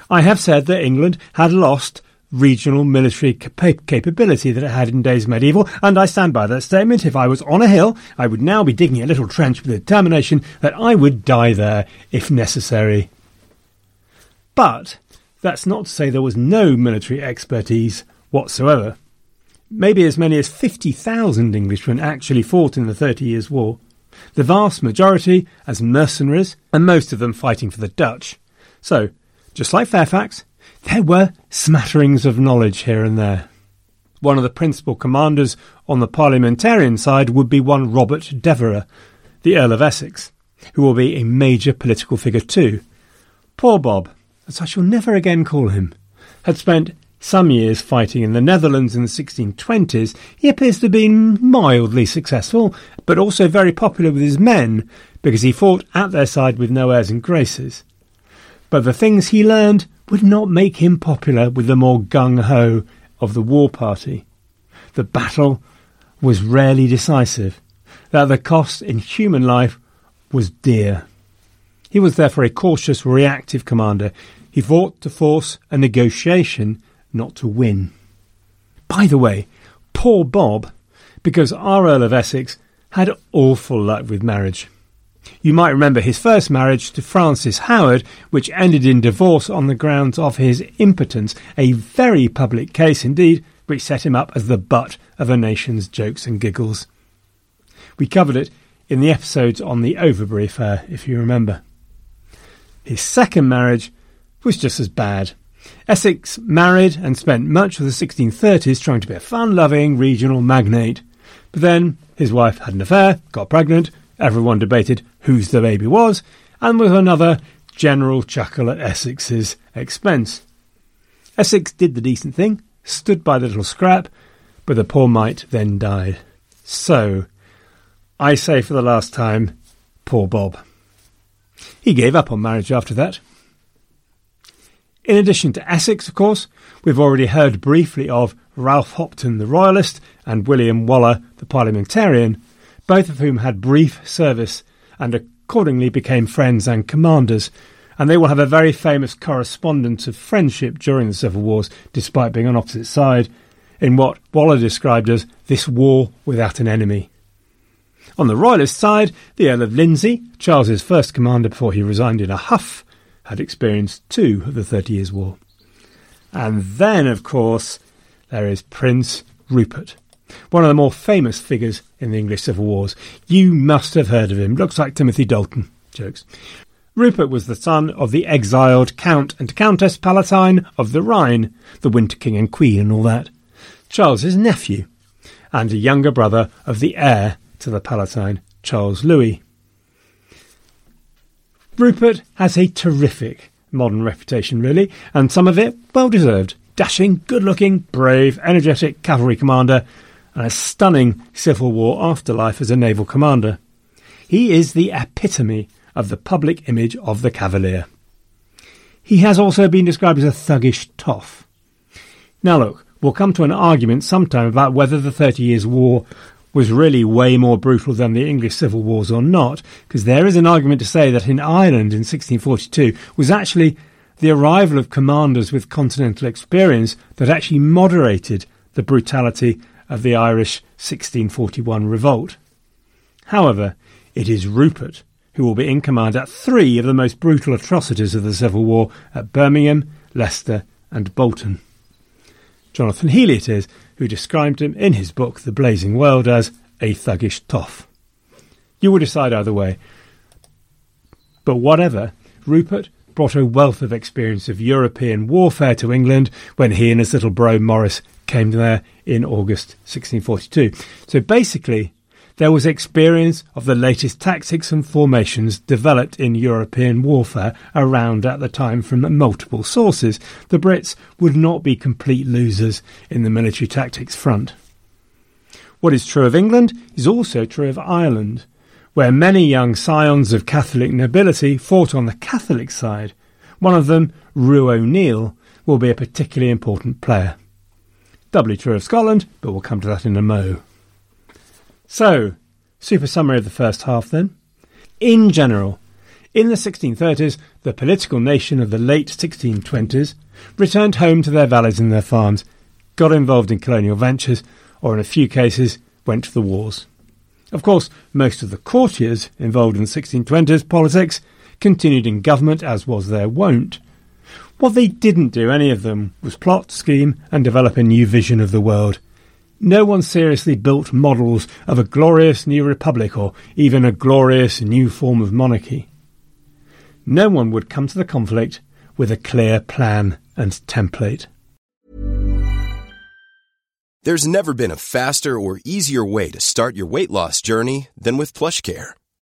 I 0.09 0.21
have 0.21 0.39
said 0.39 0.65
that 0.65 0.83
England 0.83 1.17
had 1.33 1.51
lost 1.51 2.01
regional 2.35 2.83
military 2.83 3.33
cap- 3.33 3.85
capability 3.87 4.51
that 4.51 4.63
it 4.63 4.69
had 4.69 4.89
in 4.89 5.01
days 5.01 5.27
medieval, 5.27 5.67
and 5.81 5.97
I 5.97 6.05
stand 6.05 6.33
by 6.33 6.47
that 6.47 6.61
statement. 6.61 7.05
If 7.05 7.15
I 7.15 7.27
was 7.27 7.41
on 7.43 7.61
a 7.61 7.67
hill, 7.67 7.97
I 8.17 8.27
would 8.27 8.41
now 8.41 8.63
be 8.63 8.73
digging 8.73 9.01
a 9.01 9.07
little 9.07 9.27
trench 9.27 9.61
with 9.61 9.71
the 9.71 9.79
determination 9.79 10.43
that 10.61 10.75
I 10.75 10.95
would 10.95 11.25
die 11.25 11.53
there 11.53 11.87
if 12.11 12.29
necessary. 12.29 13.09
But 14.53 14.97
that's 15.41 15.65
not 15.65 15.85
to 15.85 15.91
say 15.91 16.09
there 16.09 16.21
was 16.21 16.37
no 16.37 16.75
military 16.75 17.21
expertise 17.21 18.03
whatsoever. 18.31 18.97
Maybe 19.69 20.03
as 20.05 20.17
many 20.17 20.37
as 20.37 20.47
50,000 20.47 21.55
Englishmen 21.55 21.99
actually 21.99 22.43
fought 22.43 22.77
in 22.77 22.87
the 22.87 22.95
Thirty 22.95 23.25
Years' 23.25 23.49
War, 23.49 23.79
the 24.35 24.43
vast 24.43 24.83
majority 24.83 25.47
as 25.67 25.81
mercenaries, 25.81 26.55
and 26.71 26.85
most 26.85 27.11
of 27.11 27.19
them 27.19 27.33
fighting 27.33 27.69
for 27.69 27.79
the 27.79 27.87
Dutch. 27.87 28.39
So, 28.81 29.09
just 29.53 29.73
like 29.73 29.87
Fairfax, 29.87 30.45
there 30.85 31.03
were 31.03 31.33
smatterings 31.49 32.25
of 32.25 32.39
knowledge 32.39 32.79
here 32.79 33.03
and 33.03 33.17
there. 33.17 33.49
One 34.21 34.37
of 34.37 34.43
the 34.43 34.49
principal 34.49 34.95
commanders 34.95 35.57
on 35.87 35.99
the 35.99 36.07
parliamentarian 36.07 36.97
side 36.97 37.29
would 37.29 37.49
be 37.49 37.59
one 37.59 37.91
Robert 37.91 38.33
Devereux, 38.41 38.83
the 39.43 39.57
Earl 39.57 39.73
of 39.73 39.81
Essex, 39.81 40.31
who 40.73 40.81
will 40.81 40.93
be 40.93 41.15
a 41.15 41.23
major 41.23 41.73
political 41.73 42.17
figure 42.17 42.39
too. 42.39 42.81
Poor 43.57 43.77
Bob 43.77 44.09
as 44.47 44.61
I 44.61 44.65
shall 44.65 44.83
never 44.83 45.15
again 45.15 45.43
call 45.43 45.69
him, 45.69 45.93
had 46.43 46.57
spent 46.57 46.91
some 47.19 47.49
years 47.49 47.81
fighting 47.81 48.21
in 48.21 48.33
the 48.33 48.41
Netherlands 48.41 48.95
in 48.95 49.01
the 49.01 49.07
1620s, 49.07 50.15
he 50.35 50.49
appears 50.49 50.79
to 50.79 50.85
have 50.85 50.91
been 50.91 51.39
mildly 51.41 52.05
successful, 52.05 52.75
but 53.05 53.17
also 53.17 53.47
very 53.47 53.71
popular 53.71 54.11
with 54.11 54.21
his 54.21 54.37
men 54.37 54.87
because 55.23 55.41
he 55.41 55.51
fought 55.51 55.83
at 55.95 56.11
their 56.11 56.27
side 56.27 56.59
with 56.59 56.69
no 56.69 56.91
airs 56.91 57.09
and 57.09 57.23
graces. 57.23 57.83
But 58.69 58.83
the 58.83 58.93
things 58.93 59.29
he 59.29 59.43
learned 59.43 59.87
would 60.09 60.23
not 60.23 60.49
make 60.49 60.77
him 60.77 60.99
popular 60.99 61.49
with 61.49 61.67
the 61.67 61.75
more 61.75 62.01
gung 62.01 62.41
ho 62.41 62.83
of 63.19 63.33
the 63.33 63.41
war 63.41 63.69
party. 63.69 64.25
The 64.93 65.03
battle 65.03 65.61
was 66.21 66.41
rarely 66.41 66.87
decisive, 66.87 67.59
that 68.11 68.25
the 68.25 68.37
cost 68.37 68.81
in 68.81 68.99
human 68.99 69.43
life 69.43 69.79
was 70.31 70.49
dear. 70.49 71.05
He 71.89 71.99
was 71.99 72.15
therefore 72.15 72.43
a 72.43 72.49
cautious, 72.49 73.05
reactive 73.05 73.65
commander. 73.65 74.11
He 74.51 74.61
fought 74.61 74.99
to 75.01 75.09
force 75.09 75.59
a 75.71 75.77
negotiation, 75.77 76.81
not 77.13 77.35
to 77.35 77.47
win. 77.47 77.91
By 78.87 79.07
the 79.07 79.17
way, 79.17 79.47
poor 79.93 80.23
Bob, 80.23 80.71
because 81.23 81.51
our 81.51 81.87
Earl 81.87 82.03
of 82.03 82.13
Essex 82.13 82.57
had 82.91 83.09
awful 83.31 83.81
luck 83.81 84.09
with 84.09 84.23
marriage. 84.23 84.67
You 85.41 85.53
might 85.53 85.71
remember 85.71 86.01
his 86.01 86.19
first 86.19 86.49
marriage 86.49 86.91
to 86.91 87.01
Frances 87.01 87.59
Howard, 87.59 88.03
which 88.29 88.49
ended 88.53 88.85
in 88.85 89.01
divorce 89.01 89.49
on 89.49 89.67
the 89.67 89.75
grounds 89.75 90.17
of 90.17 90.37
his 90.37 90.63
impotence, 90.77 91.35
a 91.57 91.73
very 91.73 92.27
public 92.27 92.73
case 92.73 93.05
indeed, 93.05 93.43
which 93.67 93.81
set 93.81 94.05
him 94.05 94.15
up 94.15 94.31
as 94.35 94.47
the 94.47 94.57
butt 94.57 94.97
of 95.17 95.29
a 95.29 95.37
nation's 95.37 95.87
jokes 95.87 96.25
and 96.25 96.41
giggles. 96.41 96.87
We 97.97 98.07
covered 98.07 98.35
it 98.35 98.49
in 98.89 98.99
the 98.99 99.11
episodes 99.11 99.61
on 99.61 99.81
the 99.81 99.97
Overbury 99.97 100.43
uh, 100.43 100.45
affair, 100.45 100.85
if 100.89 101.07
you 101.07 101.17
remember. 101.17 101.61
His 102.83 103.01
second 103.01 103.49
marriage 103.49 103.91
was 104.43 104.57
just 104.57 104.79
as 104.79 104.89
bad. 104.89 105.31
Essex 105.87 106.37
married 106.37 106.97
and 107.01 107.17
spent 107.17 107.47
much 107.47 107.79
of 107.79 107.85
the 107.85 107.91
1630s 107.91 108.81
trying 108.81 109.01
to 109.01 109.07
be 109.07 109.15
a 109.15 109.19
fun 109.19 109.55
loving 109.55 109.97
regional 109.97 110.41
magnate. 110.41 111.01
But 111.51 111.61
then 111.61 111.97
his 112.15 112.31
wife 112.31 112.59
had 112.59 112.75
an 112.75 112.81
affair, 112.81 113.21
got 113.31 113.49
pregnant, 113.49 113.89
everyone 114.19 114.59
debated 114.59 115.05
whose 115.21 115.51
the 115.51 115.61
baby 115.61 115.87
was, 115.87 116.23
and 116.61 116.79
with 116.79 116.93
another 116.93 117.39
general 117.75 118.23
chuckle 118.23 118.69
at 118.69 118.79
Essex's 118.79 119.57
expense. 119.75 120.43
Essex 121.37 121.71
did 121.71 121.95
the 121.95 122.01
decent 122.01 122.33
thing, 122.35 122.61
stood 122.83 123.23
by 123.23 123.37
the 123.37 123.47
little 123.47 123.63
scrap, 123.63 124.07
but 124.65 124.75
the 124.75 124.83
poor 124.83 125.07
mite 125.07 125.45
then 125.49 125.77
died. 125.77 126.17
So, 126.63 127.25
I 128.19 128.35
say 128.35 128.61
for 128.61 128.73
the 128.73 128.81
last 128.81 129.13
time, 129.13 129.59
poor 130.05 130.27
Bob. 130.27 130.57
He 131.81 131.93
gave 131.93 132.15
up 132.15 132.31
on 132.31 132.41
marriage 132.41 132.71
after 132.71 132.93
that. 132.93 133.19
In 135.03 135.17
addition 135.17 135.53
to 135.53 135.71
Essex, 135.71 136.07
of 136.07 136.15
course, 136.15 136.47
we've 136.83 136.99
already 136.99 137.27
heard 137.27 137.61
briefly 137.61 138.09
of 138.09 138.35
Ralph 138.55 138.93
Hopton 138.93 139.37
the 139.37 139.45
Royalist 139.45 140.01
and 140.25 140.47
William 140.47 140.87
Waller 140.87 141.21
the 141.37 141.45
Parliamentarian, 141.45 142.41
both 142.87 143.09
of 143.09 143.19
whom 143.19 143.37
had 143.37 143.61
brief 143.61 144.07
service 144.07 144.63
and 144.99 145.15
accordingly 145.15 145.89
became 145.89 146.27
friends 146.27 146.67
and 146.67 146.87
commanders, 146.87 147.51
and 147.97 148.09
they 148.09 148.17
will 148.17 148.27
have 148.27 148.39
a 148.39 148.45
very 148.45 148.71
famous 148.71 149.13
correspondence 149.13 150.07
of 150.07 150.15
friendship 150.15 150.79
during 150.79 151.07
the 151.07 151.13
Civil 151.13 151.41
Wars, 151.41 151.69
despite 151.93 152.31
being 152.31 152.47
on 152.47 152.55
opposite 152.55 152.85
side, 152.85 153.29
in 153.79 153.95
what 153.95 154.19
Waller 154.33 154.57
described 154.57 155.09
as 155.09 155.25
this 155.47 155.67
war 155.67 156.11
without 156.25 156.59
an 156.59 156.67
enemy. 156.67 157.09
On 158.17 158.27
the 158.27 158.35
Royalist 158.35 158.77
side, 158.77 159.11
the 159.35 159.49
Earl 159.49 159.61
of 159.61 159.73
Lindsey, 159.73 160.23
Charles's 160.37 160.81
first 160.81 161.13
commander 161.13 161.49
before 161.49 161.73
he 161.73 161.83
resigned 161.83 162.21
in 162.21 162.31
a 162.31 162.37
huff, 162.37 162.85
had 163.23 163.39
experienced 163.39 164.07
two 164.09 164.43
of 164.45 164.53
the 164.53 164.63
Thirty 164.63 164.93
Years' 164.93 165.11
War. 165.11 165.37
And 166.31 166.61
then, 166.63 167.07
of 167.07 167.23
course, 167.23 167.79
there 168.29 168.47
is 168.47 168.61
Prince 168.61 169.23
Rupert, 169.49 169.95
one 170.49 170.63
of 170.63 170.67
the 170.67 170.73
more 170.73 170.91
famous 170.91 171.39
figures 171.39 171.81
in 171.99 172.11
the 172.11 172.19
English 172.19 172.43
Civil 172.43 172.65
Wars. 172.65 172.95
You 173.27 173.53
must 173.53 173.93
have 173.93 174.07
heard 174.07 174.31
of 174.31 174.39
him. 174.39 174.55
Looks 174.55 174.79
like 174.79 174.95
Timothy 174.95 175.25
Dalton. 175.25 175.69
Jokes. 175.93 176.25
Rupert 176.95 177.29
was 177.29 177.47
the 177.47 177.55
son 177.55 177.89
of 177.89 178.11
the 178.11 178.25
exiled 178.25 178.95
Count 178.95 179.35
and 179.37 179.55
Countess 179.55 179.97
Palatine 179.97 180.65
of 180.77 180.93
the 180.93 181.01
Rhine, 181.01 181.53
the 181.81 181.89
Winter 181.89 182.15
King 182.15 182.37
and 182.37 182.51
Queen 182.51 182.79
and 182.79 182.91
all 182.91 183.03
that. 183.03 183.29
Charles's 183.89 184.35
nephew, 184.35 184.87
and 185.51 185.71
a 185.71 185.77
younger 185.77 186.11
brother 186.11 186.49
of 186.65 186.79
the 186.79 186.95
heir 186.95 187.37
to 187.59 187.69
the 187.69 187.81
Palatine, 187.81 188.41
Charles 188.63 189.03
Louis. 189.03 189.41
Rupert 191.77 192.21
has 192.35 192.57
a 192.57 192.67
terrific 192.67 193.51
modern 193.71 194.03
reputation, 194.03 194.61
really, 194.61 194.89
and 195.13 195.31
some 195.31 195.47
of 195.47 195.59
it 195.59 195.75
well 195.93 196.09
deserved. 196.09 196.55
Dashing, 196.77 197.21
good 197.27 197.43
looking, 197.43 197.79
brave, 197.79 198.39
energetic 198.43 199.01
cavalry 199.01 199.35
commander, 199.35 199.85
and 200.35 200.45
a 200.45 200.49
stunning 200.49 201.21
Civil 201.33 201.71
War 201.71 202.03
afterlife 202.03 202.61
as 202.61 202.69
a 202.69 202.75
naval 202.75 203.05
commander. 203.05 203.57
He 204.27 204.51
is 204.51 204.73
the 204.73 204.91
epitome 204.91 205.69
of 205.95 206.09
the 206.09 206.17
public 206.17 206.67
image 206.67 206.95
of 206.97 207.21
the 207.21 207.31
Cavalier. 207.31 207.85
He 209.01 209.17
has 209.17 209.39
also 209.39 209.67
been 209.67 209.85
described 209.85 210.19
as 210.19 210.25
a 210.25 210.27
thuggish 210.31 210.89
toff. 210.97 211.47
Now, 212.43 212.59
look, 212.59 212.85
we'll 213.01 213.13
come 213.13 213.33
to 213.33 213.43
an 213.43 213.51
argument 213.51 214.03
sometime 214.03 214.47
about 214.47 214.73
whether 214.73 214.99
the 214.99 215.11
Thirty 215.11 215.43
Years' 215.43 215.65
War 215.65 216.05
was 216.53 216.71
really 216.71 217.03
way 217.03 217.37
more 217.37 217.57
brutal 217.57 217.93
than 217.93 218.13
the 218.13 218.27
English 218.27 218.55
civil 218.55 218.81
wars 218.81 219.11
or 219.11 219.21
not, 219.21 219.61
because 219.87 220.05
there 220.05 220.25
is 220.25 220.35
an 220.35 220.47
argument 220.47 220.79
to 220.79 220.87
say 220.87 221.11
that 221.11 221.27
in 221.27 221.39
Ireland 221.39 221.93
in 221.93 221.99
1642 221.99 222.97
was 223.15 223.29
actually 223.29 223.77
the 224.17 224.31
arrival 224.31 224.79
of 224.79 224.89
commanders 224.89 225.51
with 225.51 225.69
continental 225.69 226.27
experience 226.27 226.95
that 227.17 227.29
actually 227.29 227.59
moderated 227.59 228.45
the 228.73 228.83
brutality 228.83 229.59
of 229.89 230.03
the 230.03 230.15
Irish 230.15 230.61
1641 230.77 231.85
revolt. 231.85 232.37
However, 233.25 233.75
it 234.13 234.29
is 234.29 234.47
Rupert 234.47 235.03
who 235.35 235.43
will 235.43 235.55
be 235.55 235.67
in 235.67 235.81
command 235.81 236.15
at 236.15 236.29
three 236.29 236.77
of 236.77 236.85
the 236.85 236.93
most 236.93 237.19
brutal 237.19 237.53
atrocities 237.53 238.15
of 238.15 238.23
the 238.23 238.33
Civil 238.33 238.63
War 238.63 238.89
at 239.13 239.33
Birmingham, 239.33 239.89
Leicester, 240.13 240.63
and 240.91 241.13
Bolton. 241.13 241.59
Jonathan 242.73 243.09
Healey 243.09 243.37
it 243.37 243.49
is 243.49 243.67
who 243.97 244.07
described 244.07 244.61
him 244.61 244.73
in 244.75 244.93
his 244.93 245.11
book 245.11 245.41
The 245.41 245.51
Blazing 245.51 245.97
World 245.97 246.27
as 246.27 246.51
a 246.81 246.93
thuggish 246.93 247.41
toff. 247.47 247.87
You 248.79 248.91
will 248.91 248.99
decide 248.99 249.33
either 249.33 249.53
way. 249.53 249.77
But 251.43 251.57
whatever, 251.57 252.13
Rupert 252.45 252.89
brought 253.13 253.35
a 253.35 253.45
wealth 253.45 253.81
of 253.81 253.93
experience 253.93 254.49
of 254.49 254.59
European 254.61 255.27
warfare 255.27 255.75
to 255.75 255.91
England 255.91 256.29
when 256.55 256.71
he 256.71 256.91
and 256.91 256.99
his 256.99 257.13
little 257.13 257.29
bro 257.29 257.59
Maurice 257.59 258.01
came 258.27 258.51
there 258.51 258.81
in 259.05 259.23
August 259.23 259.75
1642. 259.85 260.71
So 261.07 261.19
basically, 261.19 261.93
there 262.37 262.51
was 262.51 262.65
experience 262.65 263.45
of 263.55 263.63
the 263.63 263.75
latest 263.75 264.19
tactics 264.19 264.71
and 264.71 264.85
formations 264.85 265.59
developed 265.59 266.19
in 266.19 266.35
European 266.35 267.01
warfare 267.01 267.55
around 267.73 268.25
at 268.25 268.41
the 268.41 268.49
time 268.49 268.81
from 268.81 269.17
multiple 269.17 269.63
sources. 269.63 270.19
The 270.49 270.59
Brits 270.59 270.95
would 271.17 271.37
not 271.37 271.63
be 271.63 271.77
complete 271.77 272.27
losers 272.27 272.81
in 273.09 273.23
the 273.23 273.29
military 273.29 273.67
tactics 273.67 274.15
front. 274.15 274.53
What 275.79 275.93
is 275.93 276.05
true 276.05 276.25
of 276.25 276.35
England 276.35 276.73
is 276.95 277.07
also 277.07 277.45
true 277.45 277.69
of 277.69 277.79
Ireland, 277.79 278.45
where 278.95 279.11
many 279.13 279.45
young 279.45 279.75
scions 279.75 280.33
of 280.33 280.45
Catholic 280.45 280.91
nobility 280.91 281.57
fought 281.57 281.95
on 281.95 282.05
the 282.05 282.15
Catholic 282.15 282.69
side. 282.69 283.13
One 283.59 283.75
of 283.75 283.87
them, 283.87 284.11
Rue 284.33 284.71
O'Neill, 284.71 285.37
will 285.65 285.77
be 285.77 285.89
a 285.89 285.95
particularly 285.95 286.51
important 286.51 286.99
player. 286.99 287.35
Doubly 288.35 288.57
true 288.57 288.75
of 288.75 288.83
Scotland, 288.83 289.27
but 289.39 289.53
we'll 289.53 289.61
come 289.61 289.79
to 289.79 289.87
that 289.87 290.05
in 290.05 290.17
a 290.17 290.21
mo. 290.21 290.61
So, 291.87 292.33
super 292.81 293.07
summary 293.07 293.37
of 293.37 293.45
the 293.45 293.49
first 293.49 293.83
half 293.83 294.09
then. 294.09 294.35
In 294.99 295.31
general, 295.31 295.79
in 296.33 296.49
the 296.49 296.55
1630s, 296.55 297.37
the 297.63 297.73
political 297.73 298.19
nation 298.19 298.59
of 298.59 298.71
the 298.71 298.77
late 298.77 299.07
1620s 299.07 300.15
returned 300.57 300.95
home 300.95 301.21
to 301.21 301.31
their 301.31 301.47
valleys 301.47 301.79
and 301.79 301.93
their 301.93 302.01
farms, 302.01 302.43
got 302.97 303.13
involved 303.13 303.51
in 303.51 303.59
colonial 303.59 303.95
ventures, 303.95 304.43
or 304.81 304.93
in 304.95 304.99
a 304.99 305.05
few 305.05 305.29
cases, 305.29 305.77
went 306.05 306.25
to 306.25 306.33
the 306.33 306.41
wars. 306.41 306.87
Of 307.53 307.63
course, 307.63 307.89
most 308.11 308.43
of 308.43 308.49
the 308.49 308.57
courtiers 308.57 309.29
involved 309.39 309.77
in 309.77 309.83
the 309.83 309.87
1620s 309.87 310.67
politics 310.67 311.21
continued 311.61 312.05
in 312.05 312.19
government 312.19 312.63
as 312.63 312.85
was 312.85 313.07
their 313.07 313.29
wont. 313.29 313.79
What 314.57 314.73
they 314.73 314.87
didn't 314.87 315.29
do, 315.29 315.51
any 315.51 315.69
of 315.69 315.83
them, 315.83 316.13
was 316.21 316.37
plot, 316.37 316.71
scheme, 316.71 317.15
and 317.31 317.43
develop 317.43 317.75
a 317.75 317.83
new 317.83 318.07
vision 318.07 318.39
of 318.39 318.51
the 318.51 318.61
world. 318.61 318.99
No 319.59 319.83
one 319.83 320.01
seriously 320.01 320.55
built 320.55 320.93
models 320.93 321.47
of 321.67 321.77
a 321.77 321.83
glorious 321.83 322.47
new 322.47 322.63
republic 322.63 323.17
or 323.17 323.33
even 323.55 323.83
a 323.83 323.91
glorious 323.91 324.61
new 324.61 324.89
form 324.89 325.21
of 325.21 325.33
monarchy. 325.33 325.89
No 327.05 327.29
one 327.29 327.51
would 327.51 327.69
come 327.69 327.87
to 327.87 327.97
the 327.97 328.05
conflict 328.05 328.61
with 328.97 329.11
a 329.11 329.17
clear 329.17 329.59
plan 329.59 330.17
and 330.37 330.51
template. 330.67 331.27
There's 334.03 334.27
never 334.27 334.53
been 334.53 334.71
a 334.71 334.75
faster 334.75 335.37
or 335.37 335.59
easier 335.65 336.05
way 336.05 336.29
to 336.29 336.39
start 336.39 336.75
your 336.75 336.85
weight 336.85 337.11
loss 337.11 337.41
journey 337.41 337.89
than 337.97 338.17
with 338.17 338.33
PlushCare 338.33 338.93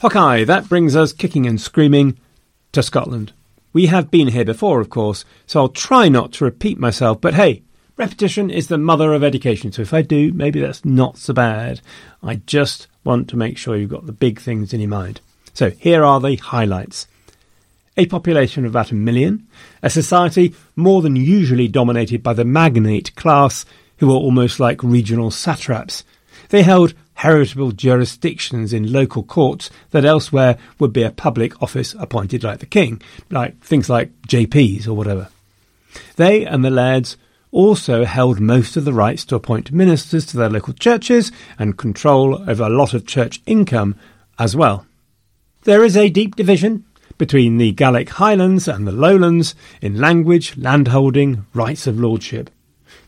Hawkeye, 0.00 0.44
that 0.44 0.68
brings 0.68 0.94
us 0.94 1.12
kicking 1.12 1.44
and 1.44 1.60
screaming 1.60 2.16
to 2.70 2.84
Scotland. 2.84 3.32
We 3.72 3.86
have 3.86 4.12
been 4.12 4.28
here 4.28 4.44
before, 4.44 4.80
of 4.80 4.90
course, 4.90 5.24
so 5.44 5.58
I'll 5.58 5.68
try 5.68 6.08
not 6.08 6.32
to 6.34 6.44
repeat 6.44 6.78
myself, 6.78 7.20
but 7.20 7.34
hey, 7.34 7.62
repetition 7.96 8.48
is 8.48 8.68
the 8.68 8.78
mother 8.78 9.12
of 9.12 9.24
education, 9.24 9.72
so 9.72 9.82
if 9.82 9.92
I 9.92 10.02
do, 10.02 10.32
maybe 10.32 10.60
that's 10.60 10.84
not 10.84 11.18
so 11.18 11.34
bad. 11.34 11.80
I 12.22 12.36
just 12.46 12.86
want 13.02 13.28
to 13.30 13.36
make 13.36 13.58
sure 13.58 13.76
you've 13.76 13.90
got 13.90 14.06
the 14.06 14.12
big 14.12 14.38
things 14.38 14.72
in 14.72 14.78
your 14.78 14.88
mind. 14.88 15.20
So 15.52 15.70
here 15.70 16.04
are 16.04 16.20
the 16.20 16.36
highlights. 16.36 17.08
A 17.96 18.06
population 18.06 18.64
of 18.64 18.70
about 18.70 18.92
a 18.92 18.94
million, 18.94 19.48
a 19.82 19.90
society 19.90 20.54
more 20.76 21.02
than 21.02 21.16
usually 21.16 21.66
dominated 21.66 22.22
by 22.22 22.34
the 22.34 22.44
magnate 22.44 23.16
class, 23.16 23.64
who 23.96 24.06
were 24.06 24.14
almost 24.14 24.60
like 24.60 24.80
regional 24.84 25.32
satraps. 25.32 26.04
They 26.50 26.62
held 26.62 26.94
heritable 27.18 27.72
jurisdictions 27.72 28.72
in 28.72 28.92
local 28.92 29.24
courts 29.24 29.70
that 29.90 30.04
elsewhere 30.04 30.56
would 30.78 30.92
be 30.92 31.02
a 31.02 31.10
public 31.10 31.60
office 31.60 31.92
appointed 31.98 32.44
like 32.44 32.60
the 32.60 32.66
king, 32.66 33.02
like 33.28 33.58
things 33.60 33.90
like 33.90 34.12
JPs 34.28 34.86
or 34.86 34.94
whatever. 34.94 35.28
They 36.14 36.46
and 36.46 36.64
the 36.64 36.70
lairds 36.70 37.16
also 37.50 38.04
held 38.04 38.38
most 38.38 38.76
of 38.76 38.84
the 38.84 38.92
rights 38.92 39.24
to 39.24 39.34
appoint 39.34 39.72
ministers 39.72 40.26
to 40.26 40.36
their 40.36 40.48
local 40.48 40.74
churches 40.74 41.32
and 41.58 41.76
control 41.76 42.48
over 42.48 42.62
a 42.62 42.68
lot 42.68 42.94
of 42.94 43.04
church 43.04 43.42
income 43.46 43.96
as 44.38 44.54
well. 44.54 44.86
There 45.64 45.84
is 45.84 45.96
a 45.96 46.10
deep 46.10 46.36
division 46.36 46.84
between 47.16 47.58
the 47.58 47.72
Gaelic 47.72 48.10
Highlands 48.10 48.68
and 48.68 48.86
the 48.86 48.92
Lowlands 48.92 49.56
in 49.82 50.00
language, 50.00 50.56
landholding, 50.56 51.46
rights 51.52 51.88
of 51.88 51.98
lordship. 51.98 52.48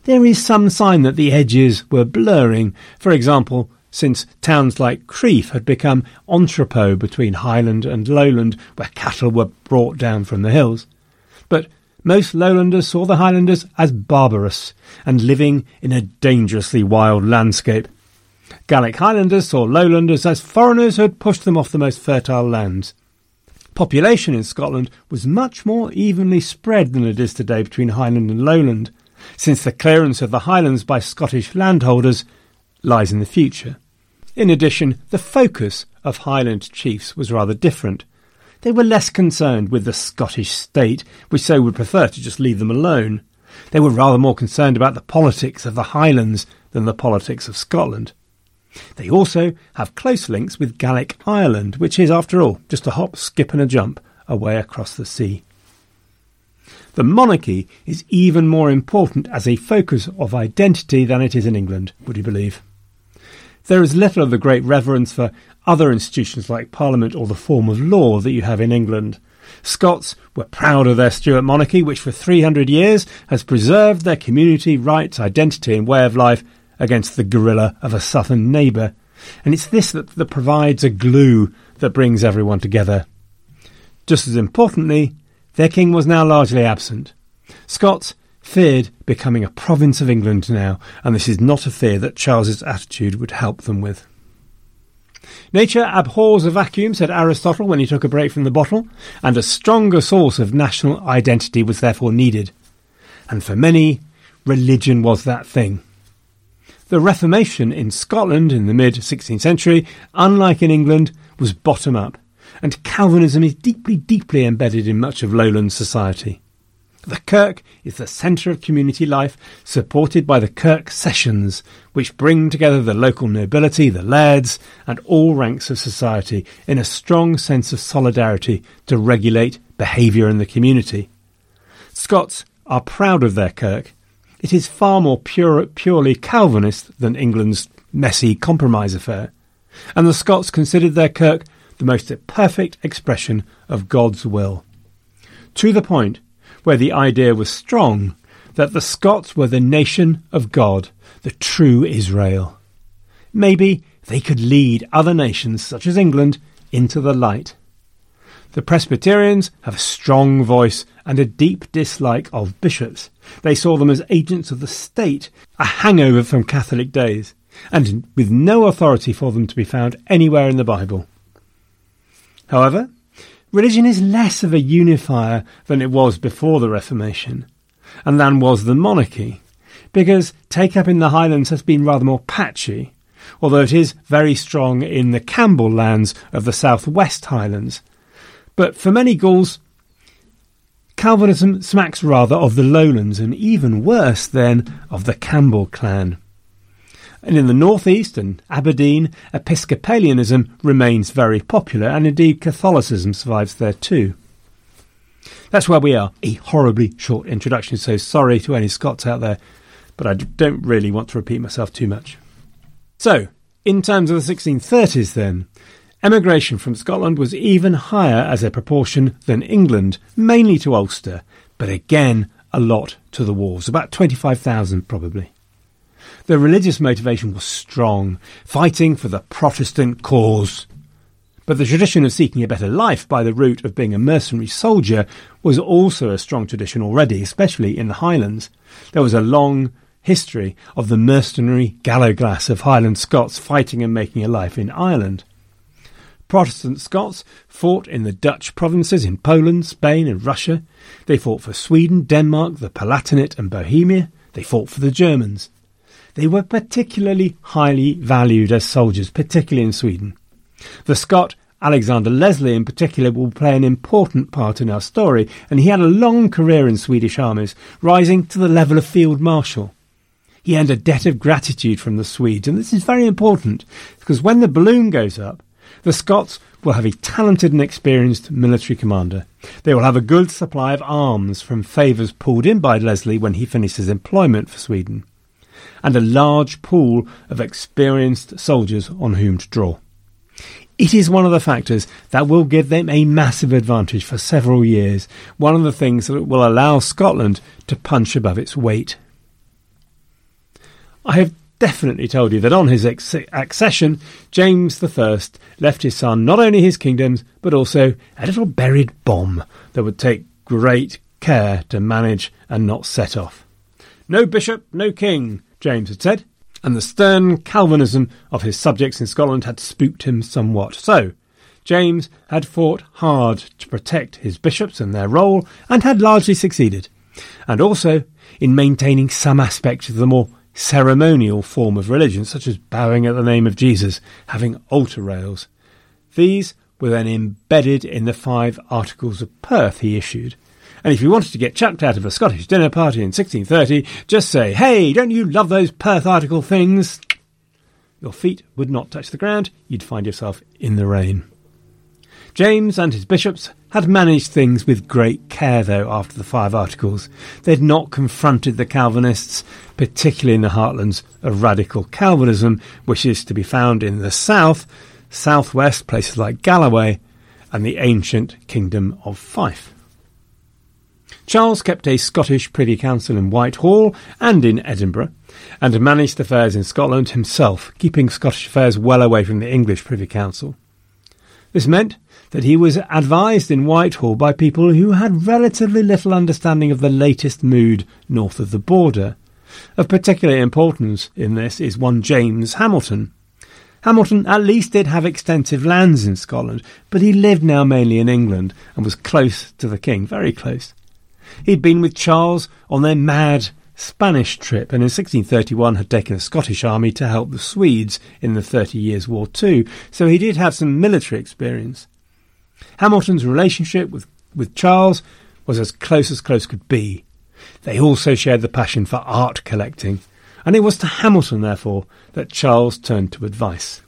There 0.03 0.25
is 0.25 0.43
some 0.43 0.69
sign 0.69 1.03
that 1.03 1.15
the 1.15 1.31
edges 1.31 1.89
were 1.89 2.03
blurring. 2.03 2.75
For 2.99 3.13
example, 3.13 3.69
since 3.91 4.25
towns 4.41 4.79
like 4.79 5.05
Crieff 5.05 5.49
had 5.49 5.65
become 5.65 6.05
entrepot 6.27 6.97
between 6.97 7.33
highland 7.33 7.85
and 7.85 8.07
lowland, 8.07 8.57
where 8.77 8.89
cattle 8.95 9.29
were 9.29 9.45
brought 9.45 9.97
down 9.97 10.23
from 10.23 10.41
the 10.41 10.51
hills. 10.51 10.87
But 11.49 11.67
most 12.03 12.33
lowlanders 12.33 12.87
saw 12.87 13.05
the 13.05 13.17
highlanders 13.17 13.65
as 13.77 13.91
barbarous 13.91 14.73
and 15.05 15.21
living 15.21 15.65
in 15.81 15.91
a 15.91 16.01
dangerously 16.01 16.83
wild 16.83 17.25
landscape. 17.25 17.87
Gaelic 18.67 18.95
highlanders 18.95 19.49
saw 19.49 19.63
lowlanders 19.63 20.25
as 20.25 20.41
foreigners 20.41 20.95
who 20.95 21.03
had 21.03 21.19
pushed 21.19 21.45
them 21.45 21.57
off 21.57 21.71
the 21.71 21.77
most 21.77 21.99
fertile 21.99 22.47
lands. 22.47 22.93
Population 23.75 24.33
in 24.33 24.43
Scotland 24.43 24.89
was 25.09 25.25
much 25.27 25.65
more 25.65 25.91
evenly 25.93 26.39
spread 26.39 26.93
than 26.93 27.05
it 27.05 27.19
is 27.19 27.33
today 27.33 27.63
between 27.63 27.89
highland 27.89 28.29
and 28.29 28.43
lowland, 28.43 28.91
since 29.37 29.63
the 29.63 29.71
clearance 29.71 30.21
of 30.21 30.31
the 30.31 30.39
highlands 30.39 30.83
by 30.83 30.99
Scottish 30.99 31.55
landholders 31.55 32.25
lies 32.83 33.11
in 33.11 33.19
the 33.19 33.25
future. 33.25 33.77
In 34.35 34.49
addition, 34.49 34.99
the 35.09 35.17
focus 35.17 35.85
of 36.03 36.17
Highland 36.17 36.71
chiefs 36.71 37.17
was 37.17 37.31
rather 37.31 37.53
different. 37.53 38.05
They 38.61 38.71
were 38.71 38.83
less 38.83 39.09
concerned 39.09 39.69
with 39.69 39.85
the 39.85 39.93
Scottish 39.93 40.51
state, 40.51 41.03
which 41.29 41.41
so 41.41 41.61
would 41.61 41.75
prefer 41.75 42.07
to 42.07 42.21
just 42.21 42.39
leave 42.39 42.59
them 42.59 42.71
alone. 42.71 43.21
They 43.71 43.79
were 43.79 43.89
rather 43.89 44.17
more 44.17 44.35
concerned 44.35 44.77
about 44.77 44.93
the 44.93 45.01
politics 45.01 45.65
of 45.65 45.75
the 45.75 45.83
Highlands 45.83 46.45
than 46.71 46.85
the 46.85 46.93
politics 46.93 47.47
of 47.47 47.57
Scotland. 47.57 48.13
They 48.95 49.09
also 49.09 49.53
have 49.73 49.95
close 49.95 50.29
links 50.29 50.57
with 50.57 50.77
Gaelic 50.77 51.17
Ireland, 51.27 51.75
which 51.75 51.99
is, 51.99 52.09
after 52.09 52.41
all, 52.41 52.61
just 52.69 52.87
a 52.87 52.91
hop, 52.91 53.17
skip, 53.17 53.51
and 53.51 53.61
a 53.61 53.65
jump 53.65 53.99
away 54.27 54.55
across 54.57 54.95
the 54.95 55.05
sea. 55.05 55.43
The 56.93 57.03
monarchy 57.03 57.67
is 57.85 58.05
even 58.09 58.47
more 58.47 58.71
important 58.71 59.27
as 59.29 59.47
a 59.47 59.55
focus 59.55 60.07
of 60.17 60.35
identity 60.35 61.03
than 61.03 61.21
it 61.21 61.35
is 61.35 61.45
in 61.45 61.55
England, 61.55 61.93
would 62.05 62.17
you 62.17 62.23
believe? 62.23 62.61
There 63.65 63.83
is 63.83 63.95
little 63.95 64.23
of 64.23 64.31
the 64.31 64.37
great 64.37 64.63
reverence 64.63 65.13
for 65.13 65.31
other 65.67 65.91
institutions 65.91 66.49
like 66.49 66.71
Parliament 66.71 67.15
or 67.15 67.27
the 67.27 67.35
form 67.35 67.69
of 67.69 67.79
law 67.79 68.19
that 68.19 68.31
you 68.31 68.41
have 68.41 68.59
in 68.59 68.71
England. 68.71 69.19
Scots 69.63 70.15
were 70.35 70.45
proud 70.45 70.87
of 70.87 70.97
their 70.97 71.11
Stuart 71.11 71.43
monarchy, 71.43 71.83
which 71.83 71.99
for 71.99 72.11
300 72.11 72.69
years 72.69 73.05
has 73.27 73.43
preserved 73.43 74.03
their 74.03 74.15
community 74.15 74.77
rights, 74.77 75.19
identity, 75.19 75.75
and 75.75 75.87
way 75.87 76.05
of 76.05 76.15
life 76.15 76.43
against 76.79 77.15
the 77.15 77.23
guerrilla 77.23 77.77
of 77.81 77.93
a 77.93 77.99
southern 77.99 78.51
neighbour. 78.51 78.95
And 79.45 79.53
it's 79.53 79.67
this 79.67 79.91
that, 79.91 80.09
that 80.11 80.31
provides 80.31 80.83
a 80.83 80.89
glue 80.89 81.53
that 81.75 81.91
brings 81.91 82.23
everyone 82.23 82.59
together. 82.59 83.05
Just 84.07 84.27
as 84.27 84.35
importantly, 84.35 85.15
their 85.53 85.69
king 85.69 85.91
was 85.91 86.07
now 86.07 86.25
largely 86.25 86.63
absent. 86.63 87.13
Scots 87.67 88.15
feared 88.51 88.89
becoming 89.05 89.45
a 89.45 89.49
province 89.49 90.01
of 90.01 90.09
England 90.09 90.49
now, 90.49 90.77
and 91.05 91.15
this 91.15 91.29
is 91.29 91.39
not 91.39 91.65
a 91.65 91.71
fear 91.71 91.97
that 91.97 92.17
Charles's 92.17 92.61
attitude 92.63 93.15
would 93.15 93.31
help 93.31 93.61
them 93.61 93.79
with. 93.79 94.05
Nature 95.53 95.89
abhors 95.89 96.43
a 96.43 96.51
vacuum, 96.51 96.93
said 96.93 97.09
Aristotle 97.09 97.65
when 97.65 97.79
he 97.79 97.85
took 97.85 98.03
a 98.03 98.09
break 98.09 98.29
from 98.29 98.43
the 98.43 98.51
bottle, 98.51 98.85
and 99.23 99.37
a 99.37 99.41
stronger 99.41 100.01
source 100.01 100.37
of 100.37 100.53
national 100.53 100.99
identity 101.07 101.63
was 101.63 101.79
therefore 101.79 102.11
needed. 102.11 102.51
And 103.29 103.41
for 103.41 103.55
many, 103.55 104.01
religion 104.45 105.01
was 105.01 105.23
that 105.23 105.47
thing. 105.47 105.81
The 106.89 106.99
Reformation 106.99 107.71
in 107.71 107.89
Scotland 107.89 108.51
in 108.51 108.65
the 108.65 108.73
mid 108.73 108.95
16th 108.95 109.39
century, 109.39 109.87
unlike 110.13 110.61
in 110.61 110.71
England, 110.71 111.13
was 111.39 111.53
bottom 111.53 111.95
up, 111.95 112.17
and 112.61 112.83
Calvinism 112.83 113.45
is 113.45 113.55
deeply, 113.55 113.95
deeply 113.95 114.43
embedded 114.43 114.89
in 114.89 114.99
much 114.99 115.23
of 115.23 115.33
lowland 115.33 115.71
society. 115.71 116.40
The 117.03 117.19
Kirk 117.25 117.63
is 117.83 117.97
the 117.97 118.05
centre 118.05 118.51
of 118.51 118.61
community 118.61 119.07
life, 119.07 119.35
supported 119.63 120.27
by 120.27 120.39
the 120.39 120.47
Kirk 120.47 120.91
sessions, 120.91 121.63
which 121.93 122.15
bring 122.15 122.51
together 122.51 122.81
the 122.81 122.93
local 122.93 123.27
nobility, 123.27 123.89
the 123.89 124.03
lairds, 124.03 124.59
and 124.85 124.99
all 124.99 125.33
ranks 125.33 125.71
of 125.71 125.79
society 125.79 126.45
in 126.67 126.77
a 126.77 126.83
strong 126.83 127.39
sense 127.39 127.73
of 127.73 127.79
solidarity 127.79 128.61
to 128.85 128.99
regulate 128.99 129.57
behaviour 129.79 130.29
in 130.29 130.37
the 130.37 130.45
community. 130.45 131.09
Scots 131.91 132.45
are 132.67 132.81
proud 132.81 133.23
of 133.23 133.33
their 133.33 133.49
Kirk. 133.49 133.93
It 134.39 134.53
is 134.53 134.67
far 134.67 135.01
more 135.01 135.19
pure, 135.19 135.65
purely 135.65 136.13
Calvinist 136.13 136.99
than 136.99 137.15
England's 137.15 137.67
messy 137.91 138.35
compromise 138.35 138.93
affair, 138.93 139.31
and 139.95 140.05
the 140.05 140.13
Scots 140.13 140.51
considered 140.51 140.93
their 140.93 141.09
Kirk 141.09 141.45
the 141.79 141.85
most 141.85 142.11
perfect 142.27 142.77
expression 142.83 143.43
of 143.67 143.89
God's 143.89 144.23
will. 144.23 144.63
To 145.55 145.73
the 145.73 145.81
point, 145.81 146.19
where 146.63 146.77
the 146.77 146.91
idea 146.91 147.35
was 147.35 147.49
strong 147.49 148.15
that 148.55 148.73
the 148.73 148.81
Scots 148.81 149.35
were 149.35 149.47
the 149.47 149.59
nation 149.59 150.23
of 150.31 150.51
God, 150.51 150.89
the 151.21 151.31
true 151.31 151.85
Israel. 151.85 152.57
Maybe 153.33 153.83
they 154.07 154.19
could 154.19 154.39
lead 154.39 154.87
other 154.91 155.13
nations, 155.13 155.65
such 155.65 155.87
as 155.87 155.97
England, 155.97 156.37
into 156.71 156.99
the 156.99 157.13
light. 157.13 157.55
The 158.53 158.61
Presbyterians 158.61 159.51
have 159.61 159.75
a 159.75 159.79
strong 159.79 160.43
voice 160.43 160.85
and 161.05 161.17
a 161.17 161.25
deep 161.25 161.71
dislike 161.71 162.29
of 162.33 162.59
bishops. 162.59 163.09
They 163.41 163.55
saw 163.55 163.77
them 163.77 163.89
as 163.89 164.01
agents 164.09 164.51
of 164.51 164.59
the 164.59 164.67
state, 164.67 165.29
a 165.57 165.63
hangover 165.63 166.23
from 166.23 166.43
Catholic 166.43 166.91
days, 166.91 167.33
and 167.71 168.05
with 168.15 168.29
no 168.29 168.65
authority 168.65 169.13
for 169.13 169.31
them 169.31 169.47
to 169.47 169.55
be 169.55 169.63
found 169.63 169.95
anywhere 170.07 170.49
in 170.49 170.57
the 170.57 170.63
Bible. 170.65 171.07
However, 172.47 172.89
Religion 173.51 173.85
is 173.85 174.01
less 174.01 174.43
of 174.43 174.53
a 174.53 174.59
unifier 174.59 175.43
than 175.65 175.81
it 175.81 175.91
was 175.91 176.17
before 176.17 176.61
the 176.61 176.69
Reformation, 176.69 177.45
and 178.05 178.17
than 178.17 178.39
was 178.39 178.63
the 178.63 178.75
monarchy, 178.75 179.41
because 179.91 180.33
take 180.47 180.77
up 180.77 180.87
in 180.87 180.99
the 180.99 181.09
Highlands 181.09 181.49
has 181.49 181.61
been 181.61 181.83
rather 181.83 182.05
more 182.05 182.21
patchy, 182.21 182.93
although 183.41 183.61
it 183.61 183.73
is 183.73 183.93
very 184.05 184.35
strong 184.35 184.81
in 184.81 185.11
the 185.11 185.19
Campbell 185.19 185.69
lands 185.69 186.15
of 186.31 186.45
the 186.45 186.53
southwest 186.53 187.25
Highlands. 187.25 187.81
But 188.55 188.77
for 188.77 188.91
many 188.91 189.15
Gaels, 189.15 189.59
Calvinism 190.95 191.61
smacks 191.61 192.03
rather 192.03 192.35
of 192.35 192.55
the 192.55 192.63
lowlands, 192.63 193.19
and 193.19 193.35
even 193.35 193.83
worse 193.83 194.27
then 194.27 194.79
of 194.89 195.03
the 195.03 195.15
Campbell 195.15 195.65
clan. 195.65 196.17
And 197.23 197.37
in 197.37 197.47
the 197.47 197.53
northeast 197.53 198.17
and 198.17 198.41
Aberdeen, 198.49 199.11
Episcopalianism 199.33 200.57
remains 200.63 201.11
very 201.11 201.39
popular, 201.39 201.87
and 201.87 202.07
indeed 202.07 202.41
Catholicism 202.41 203.13
survives 203.13 203.55
there 203.55 203.73
too. 203.73 204.15
That's 205.51 205.69
where 205.69 205.79
we 205.79 205.95
are. 205.95 206.11
A 206.23 206.33
horribly 206.33 206.93
short 206.97 207.27
introduction, 207.27 207.77
so 207.77 207.97
sorry 207.97 208.39
to 208.39 208.55
any 208.55 208.67
Scots 208.67 209.05
out 209.05 209.19
there, 209.19 209.37
but 209.97 210.07
I 210.07 210.13
don't 210.15 210.65
really 210.65 210.89
want 210.89 211.09
to 211.09 211.17
repeat 211.17 211.41
myself 211.41 211.71
too 211.71 211.87
much. 211.87 212.17
So, 212.97 213.27
in 213.65 213.81
terms 213.81 214.09
of 214.09 214.25
the 214.25 214.33
1630s, 214.33 215.13
then, 215.13 215.47
Emigration 216.03 216.57
from 216.57 216.73
Scotland 216.73 217.19
was 217.19 217.35
even 217.35 217.73
higher 217.73 218.23
as 218.23 218.43
a 218.43 218.49
proportion 218.49 219.17
than 219.27 219.43
England, 219.43 219.99
mainly 220.15 220.57
to 220.57 220.73
Ulster, 220.73 221.21
but 221.59 221.69
again 221.69 222.27
a 222.51 222.59
lot 222.59 222.97
to 223.11 223.23
the 223.23 223.33
wars, 223.33 223.67
about 223.67 223.91
25,000 223.91 224.87
probably. 224.87 225.31
The 226.25 226.37
religious 226.37 226.79
motivation 226.79 227.33
was 227.33 227.43
strong, 227.43 228.19
fighting 228.45 228.95
for 228.95 229.07
the 229.07 229.21
Protestant 229.21 230.03
cause. 230.03 230.67
But 231.47 231.57
the 231.57 231.65
tradition 231.65 232.05
of 232.05 232.13
seeking 232.13 232.43
a 232.43 232.47
better 232.47 232.67
life 232.67 233.07
by 233.07 233.23
the 233.23 233.33
route 233.33 233.65
of 233.65 233.73
being 233.73 233.93
a 233.93 233.99
mercenary 233.99 234.47
soldier 234.47 235.07
was 235.41 235.57
also 235.57 236.11
a 236.11 236.19
strong 236.19 236.45
tradition 236.45 236.81
already, 236.81 237.23
especially 237.23 237.77
in 237.77 237.87
the 237.87 237.95
Highlands. 237.95 238.51
There 238.91 239.01
was 239.01 239.15
a 239.15 239.21
long 239.21 239.73
history 240.01 240.55
of 240.77 240.89
the 240.89 240.97
mercenary 240.97 241.77
gallowglass 241.83 242.49
of 242.49 242.61
Highland 242.61 242.99
Scots 242.99 243.39
fighting 243.39 243.81
and 243.83 243.93
making 243.93 244.23
a 244.23 244.27
life 244.27 244.57
in 244.57 244.69
Ireland. 244.69 245.23
Protestant 246.27 246.79
Scots 246.79 247.23
fought 247.47 247.87
in 247.87 248.03
the 248.03 248.13
Dutch 248.13 248.55
provinces 248.55 249.03
in 249.03 249.17
Poland, 249.17 249.65
Spain, 249.65 250.07
and 250.07 250.23
Russia. 250.23 250.63
They 251.07 251.17
fought 251.17 251.41
for 251.41 251.53
Sweden, 251.53 252.03
Denmark, 252.03 252.59
the 252.59 252.69
Palatinate, 252.69 253.37
and 253.37 253.49
Bohemia. 253.49 254.11
They 254.33 254.43
fought 254.43 254.69
for 254.69 254.79
the 254.79 254.91
Germans. 254.91 255.49
They 256.15 256.27
were 256.27 256.43
particularly 256.43 257.37
highly 257.41 257.93
valued 257.93 258.51
as 258.51 258.65
soldiers, 258.65 259.09
particularly 259.09 259.65
in 259.65 259.73
Sweden. 259.73 260.15
The 260.85 260.95
Scot 260.95 261.35
Alexander 261.63 262.09
Leslie, 262.09 262.55
in 262.55 262.65
particular, 262.65 263.11
will 263.11 263.29
play 263.29 263.55
an 263.55 263.63
important 263.63 264.31
part 264.31 264.61
in 264.61 264.69
our 264.69 264.81
story, 264.81 265.29
and 265.49 265.59
he 265.59 265.69
had 265.69 265.79
a 265.79 265.85
long 265.85 266.29
career 266.29 266.67
in 266.67 266.75
Swedish 266.75 267.19
armies, 267.19 267.53
rising 267.81 268.25
to 268.27 268.39
the 268.39 268.47
level 268.47 268.79
of 268.79 268.85
Field 268.85 269.21
Marshal. 269.21 269.73
He 270.41 270.57
earned 270.57 270.71
a 270.71 270.75
debt 270.75 271.05
of 271.05 271.19
gratitude 271.19 271.79
from 271.79 271.97
the 271.97 272.03
Swedes, 272.03 272.47
and 272.47 272.57
this 272.57 272.73
is 272.73 272.83
very 272.83 273.05
important 273.05 273.63
because 273.99 274.23
when 274.23 274.39
the 274.39 274.47
balloon 274.47 274.89
goes 274.89 275.19
up, 275.19 275.43
the 275.83 275.93
Scots 275.93 276.39
will 276.63 276.73
have 276.73 276.85
a 276.85 276.91
talented 276.91 277.51
and 277.51 277.61
experienced 277.61 278.31
military 278.31 278.75
commander. 278.75 279.27
They 279.63 279.75
will 279.75 279.83
have 279.83 279.95
a 279.95 280.01
good 280.01 280.31
supply 280.31 280.73
of 280.73 280.81
arms 280.83 281.43
from 281.43 281.61
favours 281.61 282.11
pulled 282.11 282.47
in 282.47 282.59
by 282.59 282.79
Leslie 282.79 283.19
when 283.19 283.35
he 283.35 283.45
finishes 283.45 283.87
employment 283.87 284.49
for 284.49 284.57
Sweden, 284.57 285.03
and 285.83 285.95
a 285.95 286.01
large 286.01 286.61
pool 286.61 287.07
of 287.29 287.41
experienced 287.41 288.39
soldiers 288.39 288.89
on 288.99 289.15
whom 289.15 289.37
to 289.37 289.49
draw. 289.49 289.77
It 290.77 290.93
is 290.93 291.09
one 291.09 291.25
of 291.25 291.31
the 291.31 291.39
factors 291.39 291.87
that 292.09 292.27
will 292.27 292.43
give 292.43 292.69
them 292.69 292.89
a 292.89 293.05
massive 293.05 293.53
advantage 293.53 294.03
for 294.03 294.17
several 294.17 294.65
years, 294.65 295.07
one 295.37 295.53
of 295.55 295.63
the 295.63 295.71
things 295.71 296.07
that 296.07 296.23
will 296.23 296.47
allow 296.47 296.79
Scotland 296.79 297.39
to 297.67 297.75
punch 297.75 298.15
above 298.15 298.39
its 298.39 298.57
weight. 298.57 298.97
I 301.05 301.13
have 301.17 301.33
definitely 301.59 302.07
told 302.07 302.33
you 302.33 302.39
that 302.39 302.51
on 302.51 302.67
his 302.67 302.83
ex- 302.83 303.13
accession, 303.31 303.99
James 304.31 304.83
I 304.83 305.19
left 305.59 305.83
his 305.83 305.95
son 305.95 306.25
not 306.25 306.39
only 306.39 306.61
his 306.61 306.77
kingdoms, 306.77 307.23
but 307.43 307.53
also 307.53 307.93
a 308.17 308.25
little 308.25 308.47
buried 308.47 308.91
bomb 309.05 309.43
that 309.73 309.83
would 309.83 309.99
take 309.99 310.25
great 310.45 310.97
care 311.19 311.63
to 311.69 311.79
manage 311.79 312.33
and 312.49 312.65
not 312.65 312.87
set 312.87 313.15
off. 313.15 313.45
No 314.07 314.25
bishop, 314.25 314.65
no 314.73 314.91
king, 314.91 315.43
James 315.61 315.89
had 315.89 316.01
said, 316.01 316.25
and 316.63 316.75
the 316.75 316.81
stern 316.81 317.37
Calvinism 317.37 318.09
of 318.31 318.41
his 318.41 318.59
subjects 318.59 318.99
in 318.99 319.07
Scotland 319.07 319.45
had 319.45 319.59
spooked 319.59 320.03
him 320.03 320.21
somewhat. 320.21 320.75
So, 320.75 321.13
James 321.63 322.09
had 322.29 322.45
fought 322.45 322.83
hard 322.93 323.37
to 323.59 323.67
protect 323.67 324.17
his 324.17 324.37
bishops 324.37 324.81
and 324.81 324.93
their 324.93 325.07
role, 325.07 325.47
and 325.69 325.83
had 325.83 326.01
largely 326.01 326.33
succeeded, 326.33 326.89
and 327.47 327.61
also 327.61 328.03
in 328.39 328.55
maintaining 328.55 329.09
some 329.09 329.39
aspects 329.39 329.87
of 329.87 329.95
the 329.95 330.07
more 330.07 330.29
ceremonial 330.53 331.41
form 331.41 331.77
of 331.77 331.89
religion, 331.89 332.25
such 332.25 332.47
as 332.47 332.57
bowing 332.57 333.05
at 333.05 333.13
the 333.13 333.23
name 333.23 333.47
of 333.47 333.55
Jesus, 333.55 334.01
having 334.27 334.61
altar 334.69 335.01
rails. 335.01 335.47
These 336.15 336.55
were 336.79 336.89
then 336.89 337.07
embedded 337.07 337.85
in 337.85 338.05
the 338.05 338.13
five 338.13 338.59
Articles 338.69 339.21
of 339.21 339.41
Perth 339.41 339.81
he 339.81 339.95
issued. 339.95 340.35
And 340.83 340.93
if 340.93 341.01
you 341.01 341.09
wanted 341.09 341.31
to 341.31 341.37
get 341.37 341.55
chucked 341.55 341.83
out 341.83 341.97
of 341.97 342.05
a 342.05 342.11
Scottish 342.11 342.47
dinner 342.47 342.69
party 342.69 342.99
in 342.99 343.07
1630, 343.07 343.85
just 344.07 344.29
say, 344.29 344.53
Hey, 344.53 344.93
don't 344.93 345.11
you 345.11 345.25
love 345.25 345.49
those 345.49 345.71
Perth 345.71 346.05
Article 346.05 346.41
things? 346.41 346.99
Your 348.01 348.13
feet 348.13 348.41
would 348.55 348.71
not 348.71 348.89
touch 348.89 349.11
the 349.11 349.17
ground, 349.17 349.51
you'd 349.67 349.83
find 349.83 350.05
yourself 350.05 350.41
in 350.59 350.75
the 350.75 350.87
rain. 350.87 351.23
James 352.33 352.79
and 352.79 352.93
his 352.93 353.05
bishops 353.05 353.49
had 353.71 353.87
managed 353.87 354.31
things 354.31 354.65
with 354.65 354.87
great 354.87 355.29
care, 355.29 355.63
though, 355.63 355.91
after 355.91 356.17
the 356.17 356.23
Five 356.23 356.55
Articles. 356.55 357.09
They 357.43 357.51
had 357.51 357.61
not 357.61 357.91
confronted 357.91 358.57
the 358.57 358.65
Calvinists, 358.65 359.43
particularly 359.77 360.35
in 360.35 360.41
the 360.41 360.49
heartlands 360.49 361.03
of 361.21 361.43
radical 361.43 361.83
Calvinism, 361.85 362.61
which 362.85 363.05
is 363.05 363.23
to 363.25 363.33
be 363.33 363.43
found 363.43 363.83
in 363.83 363.99
the 363.99 364.11
south, 364.11 364.65
southwest, 365.09 365.87
places 365.87 366.17
like 366.17 366.41
Galloway, 366.41 366.99
and 367.51 367.65
the 367.65 367.77
ancient 367.77 368.35
Kingdom 368.47 368.97
of 369.03 369.17
Fife. 369.17 369.73
Charles 371.31 371.61
kept 371.61 371.87
a 371.87 371.95
Scottish 371.95 372.51
Privy 372.51 372.75
Council 372.75 373.15
in 373.15 373.29
Whitehall 373.29 373.95
and 374.19 374.43
in 374.43 374.59
Edinburgh, 374.65 375.13
and 375.61 375.79
managed 375.79 376.19
affairs 376.19 376.57
in 376.57 376.65
Scotland 376.65 377.07
himself, 377.07 377.71
keeping 377.77 378.09
Scottish 378.09 378.47
affairs 378.47 378.77
well 378.77 379.01
away 379.01 379.23
from 379.23 379.39
the 379.39 379.49
English 379.49 379.85
Privy 379.85 380.07
Council. 380.07 380.57
This 381.53 381.67
meant 381.67 381.95
that 382.31 382.43
he 382.43 382.57
was 382.57 382.79
advised 382.89 383.49
in 383.49 383.65
Whitehall 383.65 384.15
by 384.15 384.33
people 384.33 384.73
who 384.73 384.91
had 384.91 385.25
relatively 385.25 385.81
little 385.81 386.13
understanding 386.13 386.69
of 386.69 386.81
the 386.81 386.89
latest 386.89 387.43
mood 387.43 387.87
north 388.09 388.37
of 388.37 388.51
the 388.51 388.59
border. 388.59 389.15
Of 389.77 389.87
particular 389.87 390.35
importance 390.35 391.11
in 391.15 391.35
this 391.35 391.61
is 391.61 391.77
one 391.77 392.01
James 392.01 392.55
Hamilton. 392.55 393.13
Hamilton 393.83 394.27
at 394.27 394.43
least 394.43 394.73
did 394.73 394.87
have 394.87 395.05
extensive 395.05 395.65
lands 395.65 396.05
in 396.05 396.17
Scotland, 396.17 396.61
but 396.89 396.99
he 396.99 397.13
lived 397.13 397.41
now 397.41 397.63
mainly 397.63 397.99
in 397.99 398.09
England 398.09 398.53
and 398.75 398.83
was 398.83 398.95
close 398.95 399.53
to 399.53 399.69
the 399.69 399.77
king, 399.77 400.05
very 400.05 400.33
close. 400.33 400.73
He'd 401.45 401.61
been 401.61 401.81
with 401.81 401.95
Charles 401.95 402.47
on 402.69 402.81
their 402.81 402.95
mad 402.95 403.49
Spanish 403.75 404.37
trip, 404.37 404.71
and 404.71 404.83
in 404.83 404.89
1631 404.89 405.75
had 405.75 405.89
taken 405.89 406.15
a 406.15 406.19
Scottish 406.19 406.63
army 406.63 406.91
to 406.91 407.07
help 407.07 407.31
the 407.31 407.39
Swedes 407.39 407.99
in 408.21 408.33
the 408.33 408.43
Thirty 408.43 408.77
Years' 408.77 409.07
War 409.07 409.25
too, 409.27 409.65
so 409.89 410.07
he 410.07 410.17
did 410.17 410.37
have 410.37 410.53
some 410.53 410.79
military 410.79 411.19
experience. 411.19 411.87
Hamilton's 412.77 413.25
relationship 413.25 413.89
with, 413.89 414.05
with 414.35 414.55
Charles 414.55 415.01
was 415.45 415.59
as 415.59 415.71
close 415.71 416.11
as 416.11 416.21
close 416.21 416.45
could 416.45 416.67
be. 416.67 417.03
They 417.63 417.79
also 417.79 418.13
shared 418.13 418.41
the 418.41 418.49
passion 418.49 418.85
for 418.85 418.97
art 418.97 419.43
collecting, 419.43 420.01
and 420.45 420.55
it 420.55 420.61
was 420.61 420.77
to 420.79 420.87
Hamilton, 420.87 421.41
therefore, 421.41 421.85
that 422.13 422.31
Charles 422.31 422.77
turned 422.77 423.11
to 423.13 423.25
advice. 423.25 423.81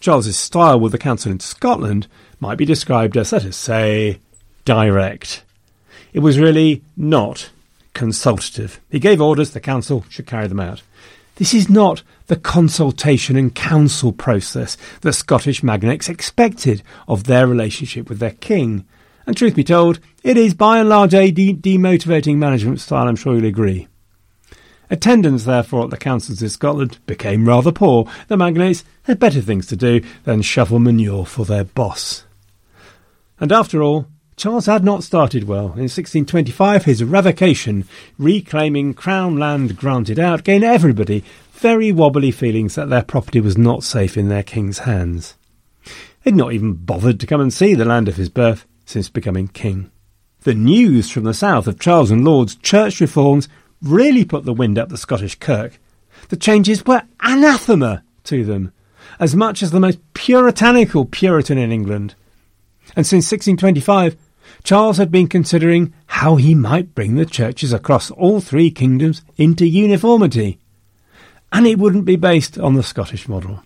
Charles's 0.00 0.38
style 0.38 0.80
with 0.80 0.92
the 0.92 0.98
council 0.98 1.30
in 1.30 1.40
Scotland 1.40 2.06
might 2.40 2.56
be 2.56 2.64
described 2.64 3.18
as, 3.18 3.32
let 3.32 3.44
us 3.44 3.56
say, 3.56 4.18
direct. 4.64 5.44
It 6.12 6.20
was 6.20 6.38
really 6.38 6.82
not 6.96 7.50
consultative. 7.94 8.80
He 8.90 8.98
gave 8.98 9.20
orders, 9.20 9.50
the 9.50 9.60
council 9.60 10.04
should 10.08 10.26
carry 10.26 10.46
them 10.46 10.60
out. 10.60 10.82
This 11.36 11.54
is 11.54 11.70
not 11.70 12.02
the 12.26 12.36
consultation 12.36 13.36
and 13.36 13.54
council 13.54 14.12
process 14.12 14.76
that 15.00 15.14
Scottish 15.14 15.62
magnates 15.62 16.08
expected 16.08 16.82
of 17.08 17.24
their 17.24 17.46
relationship 17.46 18.08
with 18.08 18.18
their 18.18 18.32
king. 18.32 18.84
And 19.26 19.36
truth 19.36 19.54
be 19.54 19.64
told, 19.64 20.00
it 20.22 20.36
is 20.36 20.54
by 20.54 20.78
and 20.78 20.88
large 20.88 21.14
a 21.14 21.30
de- 21.30 21.54
demotivating 21.54 22.36
management 22.36 22.80
style, 22.80 23.08
I'm 23.08 23.16
sure 23.16 23.34
you'll 23.34 23.46
agree. 23.46 23.88
Attendance, 24.90 25.44
therefore, 25.44 25.84
at 25.84 25.90
the 25.90 25.96
councils 25.96 26.42
in 26.42 26.48
Scotland 26.48 26.98
became 27.06 27.46
rather 27.46 27.70
poor. 27.70 28.10
The 28.26 28.36
magnates 28.36 28.84
had 29.04 29.20
better 29.20 29.40
things 29.40 29.66
to 29.68 29.76
do 29.76 30.02
than 30.24 30.42
shovel 30.42 30.80
manure 30.80 31.24
for 31.24 31.44
their 31.44 31.64
boss. 31.64 32.24
And 33.38 33.52
after 33.52 33.82
all, 33.82 34.06
Charles 34.40 34.64
had 34.64 34.82
not 34.82 35.04
started 35.04 35.44
well. 35.44 35.66
In 35.66 35.90
1625, 35.90 36.86
his 36.86 37.04
revocation, 37.04 37.84
reclaiming 38.16 38.94
crown 38.94 39.36
land 39.36 39.76
granted 39.76 40.18
out, 40.18 40.44
gave 40.44 40.62
everybody 40.62 41.22
very 41.52 41.92
wobbly 41.92 42.30
feelings 42.30 42.74
that 42.74 42.88
their 42.88 43.02
property 43.02 43.38
was 43.38 43.58
not 43.58 43.84
safe 43.84 44.16
in 44.16 44.30
their 44.30 44.42
king's 44.42 44.78
hands. 44.78 45.34
He'd 46.24 46.36
not 46.36 46.54
even 46.54 46.72
bothered 46.72 47.20
to 47.20 47.26
come 47.26 47.42
and 47.42 47.52
see 47.52 47.74
the 47.74 47.84
land 47.84 48.08
of 48.08 48.16
his 48.16 48.30
birth 48.30 48.64
since 48.86 49.10
becoming 49.10 49.48
king. 49.48 49.90
The 50.44 50.54
news 50.54 51.10
from 51.10 51.24
the 51.24 51.34
south 51.34 51.66
of 51.66 51.78
Charles 51.78 52.10
and 52.10 52.24
Laud's 52.24 52.56
church 52.56 52.98
reforms 52.98 53.46
really 53.82 54.24
put 54.24 54.46
the 54.46 54.54
wind 54.54 54.78
up 54.78 54.88
the 54.88 54.96
Scottish 54.96 55.38
kirk. 55.38 55.78
The 56.30 56.38
changes 56.38 56.86
were 56.86 57.02
anathema 57.20 58.04
to 58.24 58.42
them, 58.46 58.72
as 59.18 59.36
much 59.36 59.62
as 59.62 59.70
the 59.70 59.80
most 59.80 59.98
puritanical 60.14 61.04
Puritan 61.04 61.58
in 61.58 61.70
England. 61.70 62.14
And 62.96 63.06
since 63.06 63.30
1625, 63.30 64.16
Charles 64.62 64.98
had 64.98 65.10
been 65.10 65.26
considering 65.26 65.92
how 66.06 66.36
he 66.36 66.54
might 66.54 66.94
bring 66.94 67.14
the 67.14 67.26
churches 67.26 67.72
across 67.72 68.10
all 68.10 68.40
three 68.40 68.70
kingdoms 68.70 69.22
into 69.36 69.66
uniformity. 69.66 70.58
And 71.52 71.66
it 71.66 71.78
wouldn't 71.78 72.04
be 72.04 72.16
based 72.16 72.58
on 72.58 72.74
the 72.74 72.82
Scottish 72.82 73.28
model. 73.28 73.62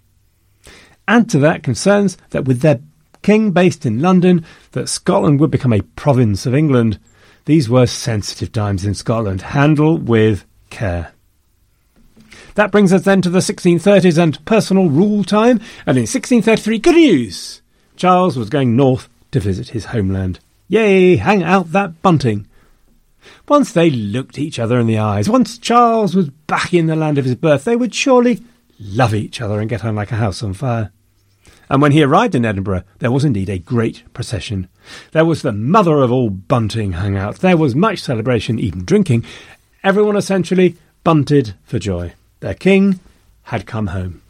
Add 1.07 1.29
to 1.31 1.39
that 1.41 1.63
concerns 1.63 2.17
that 2.31 2.45
with 2.45 2.61
their 2.61 2.81
king 3.23 3.51
based 3.51 3.85
in 3.85 4.01
London, 4.01 4.45
that 4.73 4.89
Scotland 4.89 5.41
would 5.41 5.51
become 5.51 5.73
a 5.73 5.83
province 5.83 6.47
of 6.47 6.55
England. 6.55 6.99
These 7.45 7.69
were 7.69 7.87
sensitive 7.87 8.53
times 8.53 8.85
in 8.85 8.95
Scotland. 8.95 9.43
Handle 9.43 9.99
with 9.99 10.45
care. 10.71 11.13
That 12.55 12.71
brings 12.71 12.93
us 12.93 13.03
then 13.03 13.21
to 13.23 13.31
the 13.31 13.41
1630s 13.41 14.17
and 14.17 14.43
personal 14.45 14.89
rule 14.89 15.25
time. 15.25 15.61
And 15.87 15.99
in 15.99 16.03
1633, 16.03 16.79
good 16.79 16.95
news! 16.95 17.63
Charles 17.97 18.37
was 18.37 18.49
going 18.49 18.77
north 18.77 19.09
to 19.33 19.41
visit 19.41 19.71
his 19.71 19.87
homeland. 19.87 20.39
Yay, 20.69 21.17
hang 21.17 21.43
out 21.43 21.73
that 21.73 22.01
bunting. 22.03 22.47
Once 23.49 23.73
they 23.73 23.91
looked 23.91 24.39
each 24.39 24.59
other 24.59 24.79
in 24.79 24.87
the 24.87 24.99
eyes, 24.99 25.29
once 25.29 25.59
Charles 25.59 26.15
was 26.15 26.31
back 26.31 26.73
in 26.73 26.87
the 26.87 26.97
land 26.97 27.19
of 27.19 27.25
his 27.25 27.35
birth, 27.35 27.65
they 27.65 27.77
would 27.77 27.95
surely 27.95 28.43
love 28.81 29.15
each 29.15 29.41
other 29.41 29.61
and 29.61 29.69
get 29.69 29.85
on 29.85 29.95
like 29.95 30.11
a 30.11 30.17
house 30.17 30.43
on 30.43 30.55
fire. 30.55 30.91
And 31.69 31.81
when 31.81 31.93
he 31.93 32.03
arrived 32.03 32.35
in 32.35 32.45
Edinburgh, 32.45 32.85
there 32.99 33.11
was 33.11 33.25
indeed 33.25 33.49
a 33.49 33.59
great 33.59 34.03
procession. 34.13 34.69
There 35.13 35.25
was 35.25 35.43
the 35.43 35.53
mother 35.53 36.01
of 36.01 36.13
all 36.13 36.31
bunting 36.31 36.93
hung 36.93 37.17
out. 37.17 37.37
There 37.37 37.57
was 37.57 37.75
much 37.75 38.01
celebration, 38.01 38.59
even 38.59 38.85
drinking. 38.85 39.25
Everyone 39.83 40.17
essentially 40.17 40.77
bunted 41.05 41.55
for 41.65 41.79
joy. 41.79 42.13
Their 42.41 42.55
king 42.55 43.01
had 43.45 43.67
come 43.67 43.89
home. 43.89 44.23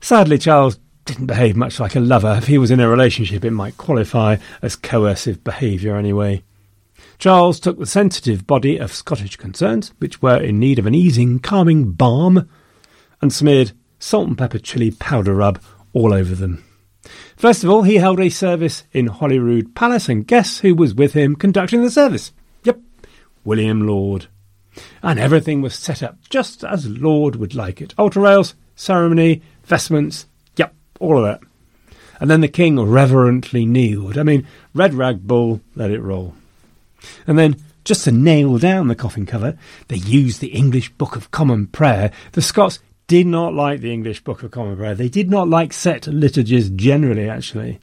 Sadly, 0.00 0.38
Charles 0.38 0.78
didn't 1.04 1.26
behave 1.26 1.56
much 1.56 1.78
like 1.78 1.96
a 1.96 2.00
lover. 2.00 2.34
If 2.38 2.46
he 2.46 2.58
was 2.58 2.70
in 2.70 2.80
a 2.80 2.88
relationship, 2.88 3.44
it 3.44 3.50
might 3.50 3.76
qualify 3.76 4.36
as 4.62 4.76
coercive 4.76 5.44
behaviour 5.44 5.96
anyway. 5.96 6.42
Charles 7.18 7.60
took 7.60 7.78
the 7.78 7.86
sensitive 7.86 8.46
body 8.46 8.78
of 8.78 8.92
Scottish 8.92 9.36
concerns, 9.36 9.92
which 9.98 10.20
were 10.20 10.42
in 10.42 10.58
need 10.58 10.78
of 10.78 10.86
an 10.86 10.94
easing, 10.94 11.38
calming 11.38 11.92
balm, 11.92 12.48
and 13.20 13.32
smeared 13.32 13.72
salt 13.98 14.28
and 14.28 14.38
pepper 14.38 14.58
chili 14.58 14.90
powder 14.90 15.34
rub 15.34 15.60
all 15.92 16.12
over 16.12 16.34
them. 16.34 16.64
First 17.36 17.64
of 17.64 17.70
all, 17.70 17.82
he 17.82 17.96
held 17.96 18.20
a 18.20 18.28
service 18.28 18.84
in 18.92 19.06
Holyrood 19.06 19.74
Palace, 19.74 20.08
and 20.08 20.26
guess 20.26 20.60
who 20.60 20.74
was 20.74 20.94
with 20.94 21.12
him 21.12 21.36
conducting 21.36 21.82
the 21.82 21.90
service? 21.90 22.32
Yep, 22.64 22.80
William 23.44 23.86
Laud. 23.86 24.26
And 25.02 25.18
everything 25.18 25.62
was 25.62 25.74
set 25.74 26.02
up 26.02 26.18
just 26.28 26.64
as 26.64 26.88
Laud 26.88 27.36
would 27.36 27.54
like 27.54 27.80
it. 27.80 27.94
Altar 27.96 28.20
rails, 28.20 28.54
ceremony, 28.74 29.42
vestments, 29.64 30.26
all 31.00 31.18
of 31.18 31.24
that. 31.24 31.40
And 32.20 32.30
then 32.30 32.40
the 32.40 32.48
king 32.48 32.78
reverently 32.78 33.66
kneeled. 33.66 34.18
I 34.18 34.22
mean, 34.22 34.46
red 34.72 34.94
rag 34.94 35.26
bull, 35.26 35.60
let 35.74 35.90
it 35.90 36.00
roll. 36.00 36.34
And 37.26 37.38
then, 37.38 37.56
just 37.84 38.04
to 38.04 38.12
nail 38.12 38.56
down 38.58 38.88
the 38.88 38.94
coffin 38.94 39.26
cover, 39.26 39.58
they 39.88 39.96
used 39.96 40.40
the 40.40 40.48
English 40.48 40.90
Book 40.92 41.16
of 41.16 41.30
Common 41.30 41.66
Prayer. 41.66 42.12
The 42.32 42.40
Scots 42.40 42.78
did 43.06 43.26
not 43.26 43.52
like 43.52 43.80
the 43.80 43.92
English 43.92 44.24
Book 44.24 44.42
of 44.42 44.50
Common 44.50 44.76
Prayer. 44.76 44.94
They 44.94 45.08
did 45.08 45.28
not 45.28 45.48
like 45.48 45.72
set 45.72 46.06
liturgies 46.06 46.70
generally, 46.70 47.28
actually. 47.28 47.80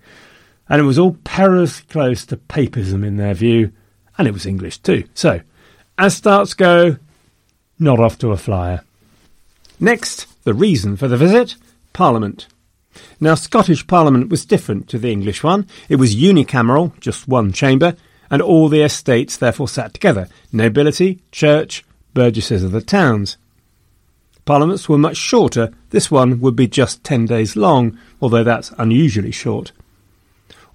And 0.68 0.80
it 0.82 0.86
was 0.86 0.98
all 0.98 1.18
perilously 1.24 1.86
close 1.90 2.26
to 2.28 2.38
papism 2.38 3.06
in 3.06 3.18
their 3.18 3.34
view, 3.34 3.72
and 4.18 4.28
it 4.28 4.34
was 4.34 4.46
English 4.46 4.80
too. 4.80 5.04
So, 5.14 5.42
as 5.98 6.16
starts 6.16 6.54
go, 6.54 6.98
not 7.78 8.00
off 8.00 8.18
to 8.20 8.32
a 8.32 8.38
flyer. 8.38 8.82
Next, 9.80 10.44
the 10.44 10.54
reason 10.54 10.96
for 10.96 11.08
the 11.08 11.18
visit 11.18 11.56
Parliament. 11.94 12.48
Now, 13.20 13.36
Scottish 13.36 13.88
Parliament 13.88 14.30
was 14.30 14.46
different 14.46 14.88
to 14.90 14.98
the 14.98 15.12
English 15.12 15.44
one. 15.44 15.68
It 15.90 15.98
was 15.98 16.16
unicameral, 16.16 17.00
just 17.00 17.28
one 17.28 17.52
chamber, 17.52 17.96
and 18.30 18.42
all 18.42 18.70
the 18.70 18.82
estates 18.82 19.38
therefore 19.38 19.68
sat 19.68 19.94
together 19.94 20.28
nobility, 20.52 21.22
church, 21.32 21.84
burgesses 22.14 22.64
of 22.64 22.72
the 22.72 22.82
towns. 22.82 23.38
Parliaments 24.46 24.90
were 24.90 24.98
much 24.98 25.18
shorter. 25.18 25.72
This 25.92 26.10
one 26.10 26.40
would 26.42 26.56
be 26.56 26.68
just 26.68 27.04
ten 27.04 27.26
days 27.26 27.56
long, 27.56 27.98
although 28.22 28.44
that's 28.44 28.74
unusually 28.78 29.32
short. 29.32 29.72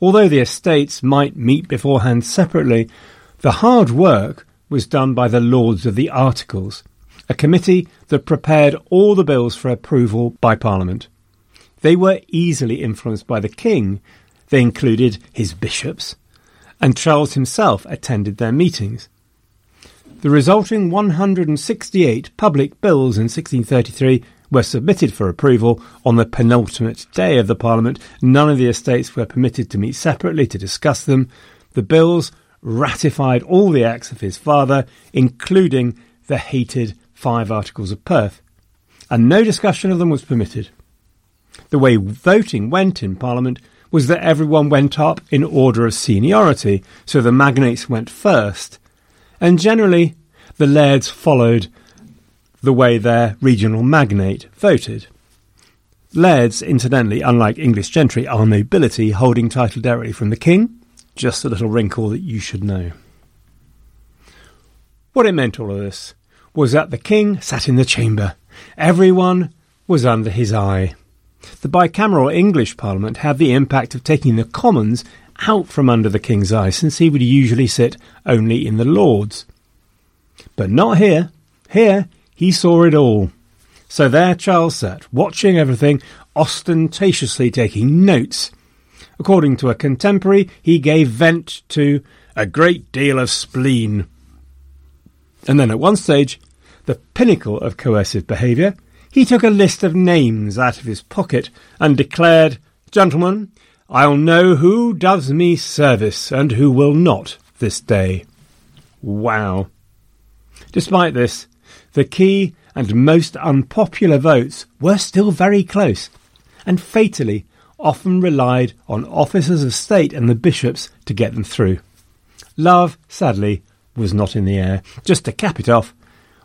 Although 0.00 0.28
the 0.28 0.40
estates 0.40 1.02
might 1.02 1.36
meet 1.36 1.68
beforehand 1.68 2.24
separately, 2.24 2.88
the 3.40 3.52
hard 3.52 3.90
work 3.90 4.46
was 4.68 4.86
done 4.86 5.14
by 5.14 5.28
the 5.28 5.40
Lords 5.40 5.86
of 5.86 5.94
the 5.94 6.10
Articles, 6.10 6.82
a 7.28 7.34
committee 7.34 7.88
that 8.08 8.26
prepared 8.26 8.76
all 8.90 9.14
the 9.14 9.24
bills 9.24 9.56
for 9.56 9.70
approval 9.70 10.30
by 10.40 10.54
Parliament. 10.54 11.08
They 11.80 11.96
were 11.96 12.20
easily 12.28 12.82
influenced 12.82 13.26
by 13.26 13.40
the 13.40 13.48
King. 13.48 14.00
They 14.48 14.62
included 14.62 15.18
his 15.32 15.54
bishops, 15.54 16.16
and 16.80 16.96
Charles 16.96 17.34
himself 17.34 17.84
attended 17.88 18.38
their 18.38 18.52
meetings. 18.52 19.08
The 20.22 20.30
resulting 20.30 20.90
168 20.90 22.36
public 22.36 22.80
bills 22.80 23.18
in 23.18 23.24
1633 23.24 24.24
were 24.50 24.62
submitted 24.62 25.12
for 25.12 25.28
approval 25.28 25.80
on 26.04 26.16
the 26.16 26.24
penultimate 26.24 27.06
day 27.12 27.38
of 27.38 27.46
the 27.46 27.54
Parliament. 27.54 27.98
None 28.22 28.48
of 28.48 28.58
the 28.58 28.68
estates 28.68 29.14
were 29.14 29.26
permitted 29.26 29.70
to 29.70 29.78
meet 29.78 29.94
separately 29.94 30.46
to 30.46 30.58
discuss 30.58 31.04
them. 31.04 31.28
The 31.72 31.82
bills 31.82 32.32
ratified 32.62 33.42
all 33.42 33.70
the 33.70 33.84
acts 33.84 34.10
of 34.10 34.20
his 34.20 34.38
father, 34.38 34.86
including 35.12 35.98
the 36.26 36.38
hated 36.38 36.98
Five 37.12 37.50
Articles 37.50 37.90
of 37.90 38.04
Perth, 38.04 38.42
and 39.10 39.28
no 39.28 39.42
discussion 39.42 39.90
of 39.90 39.98
them 39.98 40.10
was 40.10 40.24
permitted. 40.24 40.70
The 41.70 41.78
way 41.78 41.96
voting 41.96 42.70
went 42.70 43.02
in 43.02 43.16
Parliament 43.16 43.60
was 43.90 44.06
that 44.08 44.22
everyone 44.22 44.68
went 44.68 44.98
up 44.98 45.20
in 45.30 45.44
order 45.44 45.86
of 45.86 45.94
seniority, 45.94 46.82
so 47.04 47.20
the 47.20 47.32
magnates 47.32 47.88
went 47.88 48.10
first, 48.10 48.78
and 49.40 49.58
generally 49.58 50.14
the 50.56 50.66
lairds 50.66 51.08
followed 51.08 51.68
the 52.62 52.72
way 52.72 52.98
their 52.98 53.36
regional 53.40 53.82
magnate 53.82 54.48
voted. 54.54 55.06
Lairds, 56.14 56.62
incidentally, 56.62 57.20
unlike 57.20 57.58
English 57.58 57.90
gentry, 57.90 58.26
are 58.26 58.46
nobility 58.46 59.10
holding 59.10 59.48
title 59.48 59.82
directly 59.82 60.12
from 60.12 60.30
the 60.30 60.36
king. 60.36 60.80
Just 61.14 61.44
a 61.44 61.48
little 61.48 61.68
wrinkle 61.68 62.08
that 62.08 62.20
you 62.20 62.38
should 62.40 62.64
know. 62.64 62.92
What 65.12 65.26
it 65.26 65.32
meant, 65.32 65.60
all 65.60 65.70
of 65.70 65.78
this, 65.78 66.14
was 66.54 66.72
that 66.72 66.90
the 66.90 66.98
king 66.98 67.40
sat 67.40 67.68
in 67.68 67.76
the 67.76 67.84
chamber. 67.84 68.34
Everyone 68.76 69.52
was 69.86 70.04
under 70.04 70.30
his 70.30 70.52
eye. 70.52 70.94
The 71.60 71.68
bicameral 71.68 72.34
English 72.34 72.76
Parliament 72.76 73.18
had 73.18 73.38
the 73.38 73.52
impact 73.52 73.94
of 73.94 74.04
taking 74.04 74.36
the 74.36 74.44
Commons 74.44 75.04
out 75.46 75.66
from 75.66 75.90
under 75.90 76.08
the 76.08 76.18
King's 76.18 76.52
eye, 76.52 76.70
since 76.70 76.98
he 76.98 77.10
would 77.10 77.22
usually 77.22 77.66
sit 77.66 77.96
only 78.24 78.66
in 78.66 78.76
the 78.76 78.84
Lords. 78.84 79.46
But 80.54 80.70
not 80.70 80.98
here. 80.98 81.30
Here, 81.70 82.08
he 82.34 82.52
saw 82.52 82.84
it 82.84 82.94
all. 82.94 83.30
So 83.88 84.08
there 84.08 84.34
Charles 84.34 84.76
sat, 84.76 85.12
watching 85.12 85.58
everything, 85.58 86.02
ostentatiously 86.34 87.50
taking 87.50 88.04
notes. 88.04 88.50
According 89.18 89.56
to 89.58 89.70
a 89.70 89.74
contemporary, 89.74 90.50
he 90.60 90.78
gave 90.78 91.08
vent 91.08 91.62
to 91.70 92.02
a 92.34 92.46
great 92.46 92.90
deal 92.92 93.18
of 93.18 93.30
spleen. 93.30 94.06
And 95.48 95.58
then 95.58 95.70
at 95.70 95.78
one 95.78 95.96
stage, 95.96 96.40
the 96.84 96.96
pinnacle 97.14 97.58
of 97.58 97.76
coercive 97.76 98.26
behaviour, 98.26 98.74
he 99.16 99.24
took 99.24 99.42
a 99.42 99.48
list 99.48 99.82
of 99.82 99.94
names 99.94 100.58
out 100.58 100.76
of 100.76 100.84
his 100.84 101.00
pocket 101.00 101.48
and 101.80 101.96
declared, 101.96 102.58
Gentlemen, 102.90 103.50
I'll 103.88 104.18
know 104.18 104.56
who 104.56 104.92
does 104.92 105.32
me 105.32 105.56
service 105.56 106.30
and 106.30 106.52
who 106.52 106.70
will 106.70 106.92
not 106.92 107.38
this 107.58 107.80
day. 107.80 108.26
Wow. 109.00 109.68
Despite 110.70 111.14
this, 111.14 111.46
the 111.94 112.04
key 112.04 112.54
and 112.74 112.94
most 112.94 113.38
unpopular 113.38 114.18
votes 114.18 114.66
were 114.82 114.98
still 114.98 115.30
very 115.30 115.64
close, 115.64 116.10
and 116.66 116.78
fatally 116.78 117.46
often 117.78 118.20
relied 118.20 118.74
on 118.86 119.06
officers 119.06 119.62
of 119.62 119.72
state 119.72 120.12
and 120.12 120.28
the 120.28 120.34
bishops 120.34 120.90
to 121.06 121.14
get 121.14 121.32
them 121.32 121.44
through. 121.44 121.78
Love, 122.58 122.98
sadly, 123.08 123.62
was 123.96 124.12
not 124.12 124.36
in 124.36 124.44
the 124.44 124.58
air. 124.58 124.82
Just 125.06 125.24
to 125.24 125.32
cap 125.32 125.58
it 125.58 125.70
off, 125.70 125.94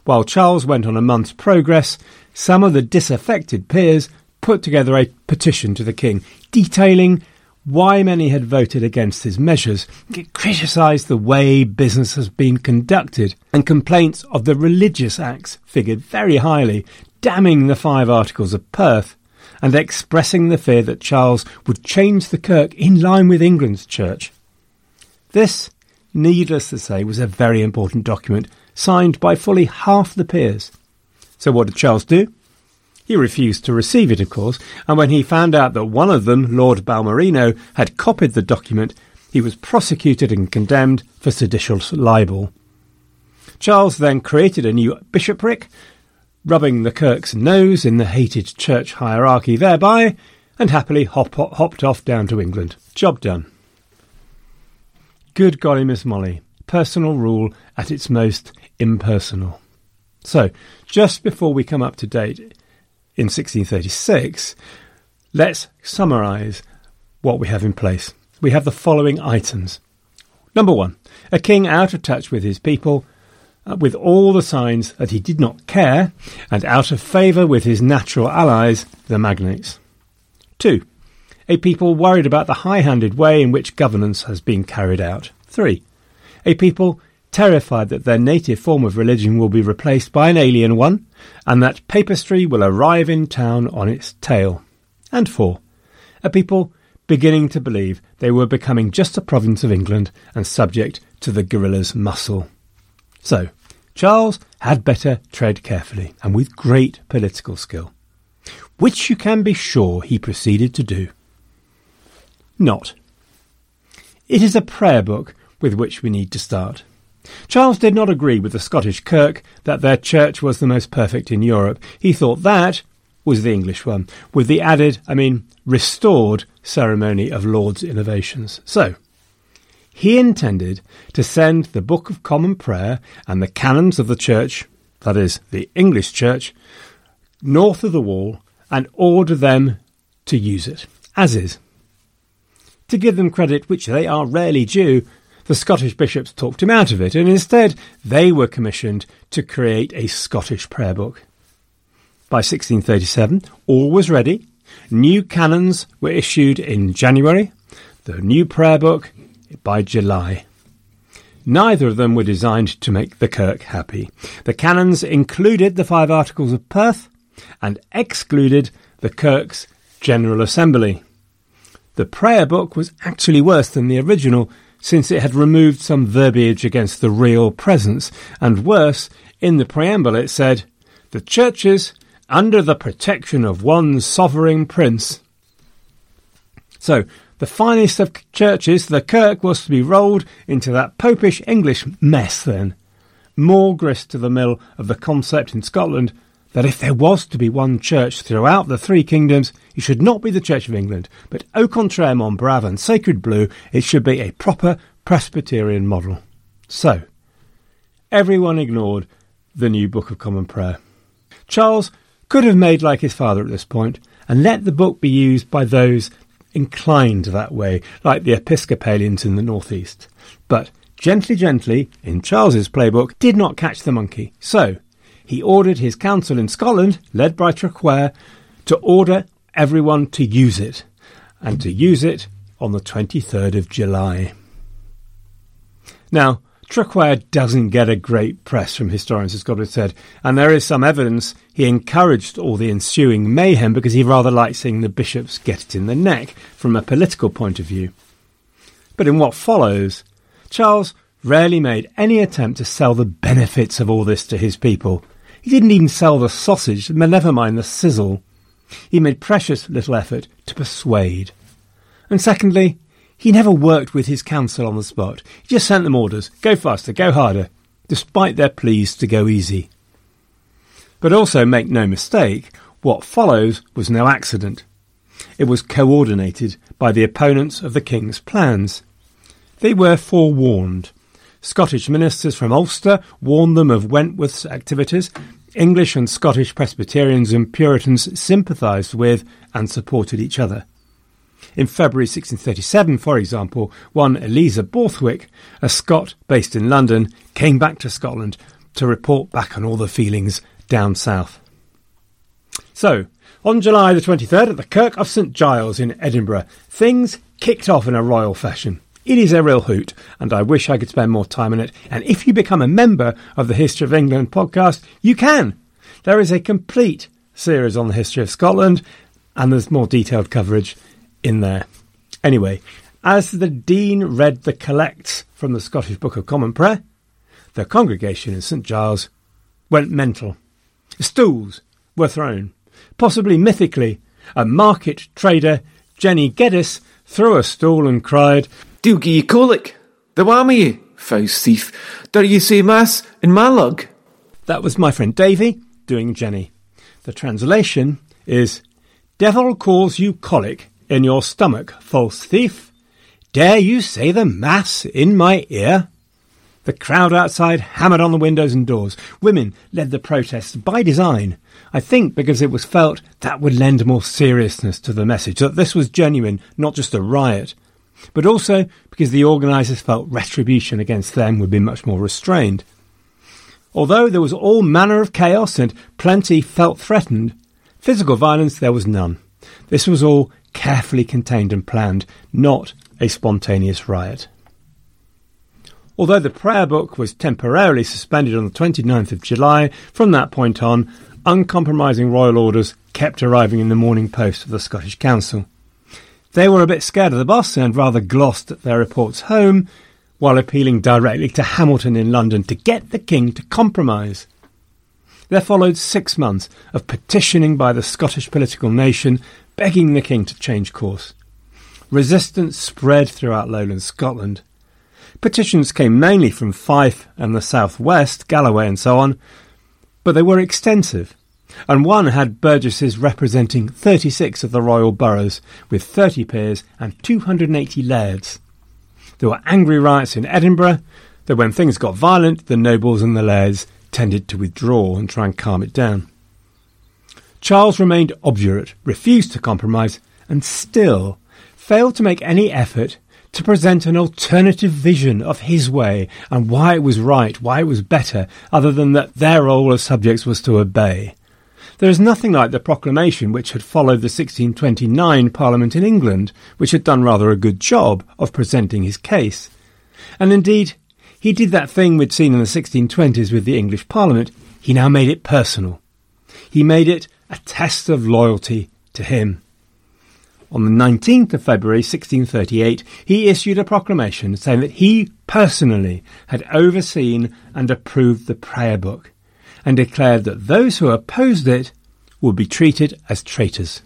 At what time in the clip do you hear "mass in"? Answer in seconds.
342.64-343.32, 354.26-355.16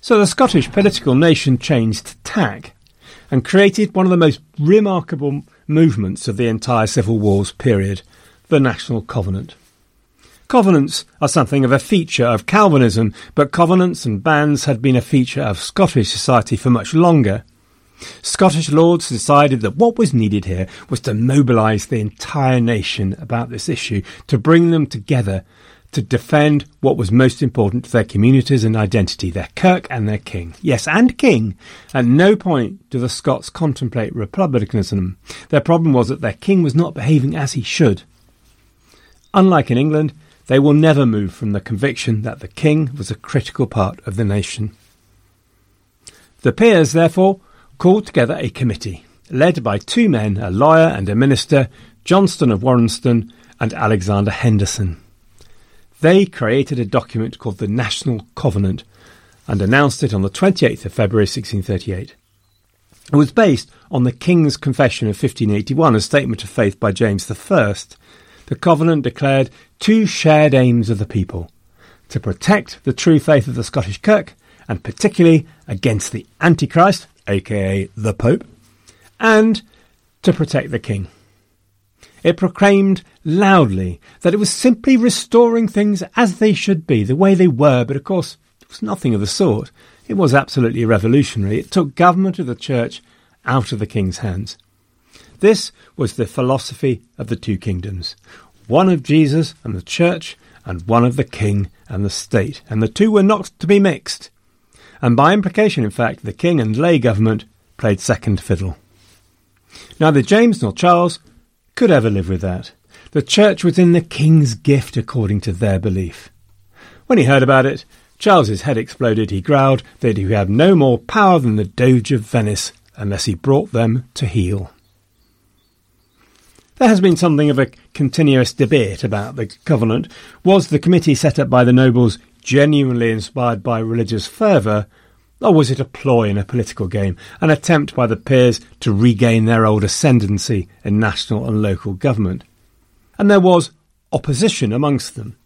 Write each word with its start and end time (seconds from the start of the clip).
So 0.00 0.18
the 0.18 0.26
Scottish 0.26 0.70
political 0.72 1.14
nation 1.14 1.58
changed 1.58 2.22
tack 2.24 2.74
and 3.30 3.44
created 3.44 3.94
one 3.94 4.06
of 4.06 4.10
the 4.10 4.16
most 4.16 4.40
remarkable 4.58 5.42
movements 5.66 6.28
of 6.28 6.36
the 6.36 6.48
entire 6.48 6.86
Civil 6.86 7.18
Wars 7.18 7.52
period, 7.52 8.02
the 8.48 8.60
National 8.60 9.02
Covenant. 9.02 9.54
Covenants 10.48 11.06
are 11.20 11.28
something 11.28 11.64
of 11.64 11.72
a 11.72 11.78
feature 11.78 12.26
of 12.26 12.44
Calvinism, 12.44 13.14
but 13.34 13.52
covenants 13.52 14.04
and 14.04 14.22
bands 14.22 14.66
had 14.66 14.82
been 14.82 14.96
a 14.96 15.00
feature 15.00 15.40
of 15.40 15.58
Scottish 15.58 16.10
society 16.10 16.56
for 16.56 16.68
much 16.68 16.92
longer. 16.92 17.44
Scottish 18.22 18.70
lords 18.70 19.08
decided 19.08 19.60
that 19.60 19.76
what 19.76 19.98
was 19.98 20.14
needed 20.14 20.44
here 20.44 20.66
was 20.88 21.00
to 21.00 21.14
mobilise 21.14 21.86
the 21.86 22.00
entire 22.00 22.60
nation 22.60 23.14
about 23.18 23.50
this 23.50 23.68
issue, 23.68 24.02
to 24.26 24.38
bring 24.38 24.70
them 24.70 24.86
together 24.86 25.44
to 25.92 26.02
defend 26.02 26.64
what 26.80 26.96
was 26.96 27.12
most 27.12 27.42
important 27.42 27.84
to 27.84 27.92
their 27.92 28.04
communities 28.04 28.64
and 28.64 28.74
identity, 28.76 29.30
their 29.30 29.48
kirk 29.54 29.86
and 29.90 30.08
their 30.08 30.18
king. 30.18 30.54
Yes, 30.62 30.88
and 30.88 31.16
king. 31.18 31.56
At 31.92 32.06
no 32.06 32.34
point 32.34 32.88
do 32.90 32.98
the 32.98 33.10
Scots 33.10 33.50
contemplate 33.50 34.14
republicanism. 34.16 35.18
Their 35.50 35.60
problem 35.60 35.92
was 35.92 36.08
that 36.08 36.22
their 36.22 36.32
king 36.32 36.62
was 36.62 36.74
not 36.74 36.94
behaving 36.94 37.36
as 37.36 37.52
he 37.52 37.62
should. 37.62 38.02
Unlike 39.34 39.70
in 39.70 39.78
England, 39.78 40.14
they 40.46 40.58
will 40.58 40.72
never 40.72 41.06
move 41.06 41.32
from 41.34 41.52
the 41.52 41.60
conviction 41.60 42.22
that 42.22 42.40
the 42.40 42.48
king 42.48 42.90
was 42.96 43.10
a 43.10 43.14
critical 43.14 43.66
part 43.66 44.00
of 44.06 44.16
the 44.16 44.24
nation. 44.24 44.74
The 46.40 46.52
peers, 46.52 46.92
therefore, 46.92 47.38
called 47.82 48.06
together 48.06 48.38
a 48.38 48.48
committee, 48.48 49.04
led 49.28 49.60
by 49.60 49.76
two 49.76 50.08
men, 50.08 50.36
a 50.36 50.52
lawyer 50.52 50.86
and 50.86 51.08
a 51.08 51.16
minister, 51.16 51.68
Johnston 52.04 52.52
of 52.52 52.60
Warriston 52.60 53.32
and 53.58 53.74
Alexander 53.74 54.30
Henderson. 54.30 55.02
They 56.00 56.24
created 56.24 56.78
a 56.78 56.84
document 56.84 57.40
called 57.40 57.58
the 57.58 57.66
National 57.66 58.24
Covenant 58.36 58.84
and 59.48 59.60
announced 59.60 60.04
it 60.04 60.14
on 60.14 60.22
the 60.22 60.30
28th 60.30 60.84
of 60.84 60.92
February 60.92 61.24
1638. 61.24 62.14
It 63.12 63.16
was 63.16 63.32
based 63.32 63.68
on 63.90 64.04
the 64.04 64.12
King's 64.12 64.56
Confession 64.56 65.08
of 65.08 65.20
1581, 65.20 65.96
a 65.96 66.00
statement 66.00 66.44
of 66.44 66.50
faith 66.50 66.78
by 66.78 66.92
James 66.92 67.28
I, 67.28 67.74
the 68.46 68.54
Covenant 68.54 69.02
declared 69.02 69.50
two 69.80 70.06
shared 70.06 70.54
aims 70.54 70.88
of 70.88 71.00
the 71.00 71.04
people 71.04 71.50
to 72.10 72.20
protect 72.20 72.84
the 72.84 72.92
true 72.92 73.18
faith 73.18 73.48
of 73.48 73.56
the 73.56 73.64
Scottish 73.64 74.00
Kirk, 74.02 74.34
and 74.68 74.84
particularly 74.84 75.48
against 75.66 76.12
the 76.12 76.24
Antichrist, 76.40 77.08
aka 77.26 77.88
the 77.96 78.14
Pope, 78.14 78.44
and 79.20 79.62
to 80.22 80.32
protect 80.32 80.70
the 80.70 80.78
King. 80.78 81.08
It 82.22 82.36
proclaimed 82.36 83.02
loudly 83.24 84.00
that 84.20 84.34
it 84.34 84.38
was 84.38 84.50
simply 84.50 84.96
restoring 84.96 85.66
things 85.66 86.02
as 86.16 86.38
they 86.38 86.52
should 86.52 86.86
be, 86.86 87.02
the 87.02 87.16
way 87.16 87.34
they 87.34 87.48
were, 87.48 87.84
but 87.84 87.96
of 87.96 88.04
course 88.04 88.36
it 88.60 88.68
was 88.68 88.82
nothing 88.82 89.14
of 89.14 89.20
the 89.20 89.26
sort. 89.26 89.70
It 90.06 90.14
was 90.14 90.34
absolutely 90.34 90.84
revolutionary. 90.84 91.58
It 91.58 91.70
took 91.70 91.94
government 91.94 92.38
of 92.38 92.46
the 92.46 92.54
church 92.54 93.02
out 93.44 93.72
of 93.72 93.78
the 93.78 93.86
king's 93.86 94.18
hands. 94.18 94.56
This 95.40 95.72
was 95.96 96.14
the 96.14 96.26
philosophy 96.26 97.02
of 97.18 97.26
the 97.26 97.36
two 97.36 97.58
kingdoms 97.58 98.16
one 98.68 98.88
of 98.88 99.02
Jesus 99.02 99.54
and 99.64 99.74
the 99.74 99.82
church, 99.82 100.38
and 100.64 100.86
one 100.86 101.04
of 101.04 101.16
the 101.16 101.24
king 101.24 101.68
and 101.88 102.04
the 102.04 102.10
state. 102.10 102.62
And 102.70 102.82
the 102.82 102.88
two 102.88 103.10
were 103.10 103.22
not 103.22 103.46
to 103.58 103.66
be 103.66 103.80
mixed. 103.80 104.30
And 105.02 105.16
by 105.16 105.34
implication, 105.34 105.82
in 105.82 105.90
fact, 105.90 106.24
the 106.24 106.32
king 106.32 106.60
and 106.60 106.76
lay 106.76 106.98
government 106.98 107.44
played 107.76 108.00
second 108.00 108.40
fiddle. 108.40 108.76
Neither 109.98 110.22
James 110.22 110.62
nor 110.62 110.72
Charles 110.72 111.18
could 111.74 111.90
ever 111.90 112.08
live 112.08 112.28
with 112.28 112.40
that. 112.42 112.72
The 113.10 113.22
church 113.22 113.64
was 113.64 113.78
in 113.78 113.92
the 113.92 114.00
king's 114.00 114.54
gift 114.54 114.96
according 114.96 115.40
to 115.42 115.52
their 115.52 115.78
belief. 115.80 116.30
When 117.06 117.18
he 117.18 117.24
heard 117.24 117.42
about 117.42 117.66
it, 117.66 117.84
Charles's 118.18 118.62
head 118.62 118.78
exploded. 118.78 119.30
He 119.30 119.40
growled 119.40 119.82
that 120.00 120.16
he 120.16 120.30
had 120.30 120.48
no 120.48 120.76
more 120.76 120.98
power 120.98 121.40
than 121.40 121.56
the 121.56 121.64
Doge 121.64 122.12
of 122.12 122.20
Venice 122.20 122.72
unless 122.96 123.24
he 123.24 123.34
brought 123.34 123.72
them 123.72 124.08
to 124.14 124.26
heel. 124.26 124.70
There 126.76 126.88
has 126.88 127.00
been 127.00 127.16
something 127.16 127.50
of 127.50 127.58
a 127.58 127.70
continuous 127.94 128.52
debate 128.52 129.04
about 129.04 129.36
the 129.36 129.46
covenant. 129.64 130.08
Was 130.44 130.68
the 130.68 130.78
committee 130.78 131.14
set 131.14 131.38
up 131.38 131.50
by 131.50 131.64
the 131.64 131.72
nobles 131.72 132.18
genuinely 132.42 133.10
inspired 133.10 133.62
by 133.62 133.78
religious 133.78 134.26
fervour, 134.26 134.86
or 135.40 135.54
was 135.54 135.70
it 135.70 135.80
a 135.80 135.84
ploy 135.84 136.28
in 136.28 136.38
a 136.38 136.44
political 136.44 136.86
game, 136.86 137.16
an 137.40 137.50
attempt 137.50 137.94
by 137.94 138.06
the 138.06 138.16
peers 138.16 138.60
to 138.80 138.92
regain 138.92 139.46
their 139.46 139.64
old 139.64 139.82
ascendancy 139.82 140.68
in 140.84 140.98
national 140.98 141.46
and 141.46 141.62
local 141.62 141.94
government? 141.94 142.44
And 143.18 143.30
there 143.30 143.40
was 143.40 143.70
opposition 144.12 144.72
amongst 144.72 145.14
them. 145.14 145.36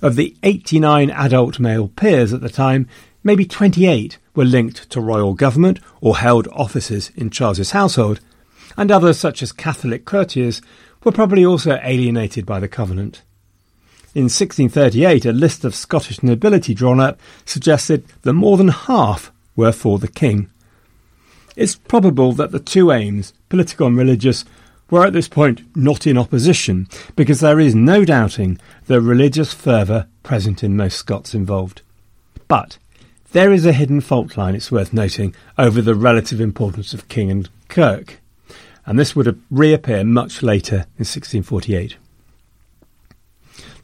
Of 0.00 0.16
the 0.16 0.36
89 0.42 1.10
adult 1.10 1.58
male 1.58 1.88
peers 1.88 2.32
at 2.32 2.40
the 2.40 2.48
time, 2.48 2.88
maybe 3.22 3.44
28 3.44 4.18
were 4.34 4.44
linked 4.44 4.88
to 4.90 5.00
royal 5.00 5.34
government 5.34 5.80
or 6.00 6.18
held 6.18 6.48
offices 6.48 7.10
in 7.16 7.30
Charles's 7.30 7.72
household, 7.72 8.20
and 8.76 8.90
others, 8.90 9.18
such 9.18 9.42
as 9.42 9.52
Catholic 9.52 10.04
courtiers, 10.04 10.60
were 11.04 11.12
probably 11.12 11.44
also 11.44 11.78
alienated 11.82 12.46
by 12.46 12.58
the 12.58 12.68
Covenant. 12.68 13.22
In 14.14 14.24
1638, 14.24 15.24
a 15.24 15.32
list 15.32 15.64
of 15.64 15.74
Scottish 15.74 16.22
nobility 16.22 16.72
drawn 16.72 17.00
up 17.00 17.18
suggested 17.44 18.04
that 18.22 18.32
more 18.32 18.56
than 18.56 18.68
half 18.68 19.32
were 19.56 19.72
for 19.72 19.98
the 19.98 20.06
king. 20.06 20.48
It's 21.56 21.74
probable 21.74 22.32
that 22.34 22.52
the 22.52 22.60
two 22.60 22.92
aims, 22.92 23.32
political 23.48 23.88
and 23.88 23.96
religious, 23.96 24.44
were 24.88 25.04
at 25.04 25.14
this 25.14 25.26
point 25.26 25.62
not 25.76 26.06
in 26.06 26.16
opposition 26.16 26.86
because 27.16 27.40
there 27.40 27.58
is 27.58 27.74
no 27.74 28.04
doubting 28.04 28.60
the 28.86 29.00
religious 29.00 29.52
fervour 29.52 30.06
present 30.22 30.62
in 30.62 30.76
most 30.76 30.96
Scots 30.96 31.34
involved. 31.34 31.82
But 32.46 32.78
there 33.32 33.52
is 33.52 33.66
a 33.66 33.72
hidden 33.72 34.00
fault 34.00 34.36
line, 34.36 34.54
it's 34.54 34.70
worth 34.70 34.92
noting, 34.92 35.34
over 35.58 35.82
the 35.82 35.96
relative 35.96 36.40
importance 36.40 36.94
of 36.94 37.08
king 37.08 37.32
and 37.32 37.48
kirk, 37.68 38.20
and 38.86 38.96
this 38.96 39.16
would 39.16 39.42
reappear 39.50 40.04
much 40.04 40.40
later 40.40 40.86
in 40.98 41.02
1648. 41.02 41.96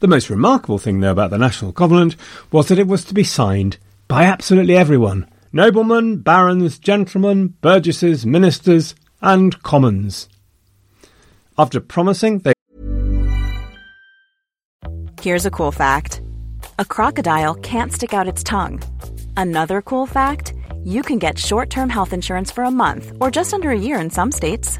The 0.01 0.07
most 0.07 0.31
remarkable 0.31 0.79
thing, 0.79 0.99
though, 0.99 1.11
about 1.11 1.29
the 1.29 1.37
National 1.37 1.71
Covenant 1.71 2.15
was 2.51 2.67
that 2.67 2.79
it 2.79 2.87
was 2.87 3.05
to 3.05 3.13
be 3.13 3.23
signed 3.23 3.77
by 4.07 4.23
absolutely 4.23 4.75
everyone 4.75 5.27
noblemen, 5.53 6.17
barons, 6.17 6.79
gentlemen, 6.79 7.49
burgesses, 7.61 8.25
ministers, 8.25 8.95
and 9.21 9.61
commons. 9.61 10.27
After 11.55 11.79
promising 11.79 12.39
they. 12.39 12.53
Here's 15.21 15.45
a 15.45 15.51
cool 15.51 15.71
fact 15.71 16.21
a 16.79 16.85
crocodile 16.85 17.53
can't 17.53 17.93
stick 17.93 18.11
out 18.11 18.27
its 18.27 18.41
tongue. 18.41 18.81
Another 19.37 19.83
cool 19.83 20.07
fact 20.07 20.55
you 20.83 21.03
can 21.03 21.19
get 21.19 21.37
short 21.37 21.69
term 21.69 21.89
health 21.89 22.11
insurance 22.11 22.49
for 22.49 22.63
a 22.63 22.71
month 22.71 23.11
or 23.21 23.29
just 23.29 23.53
under 23.53 23.69
a 23.69 23.77
year 23.77 23.99
in 23.99 24.09
some 24.09 24.31
states. 24.31 24.79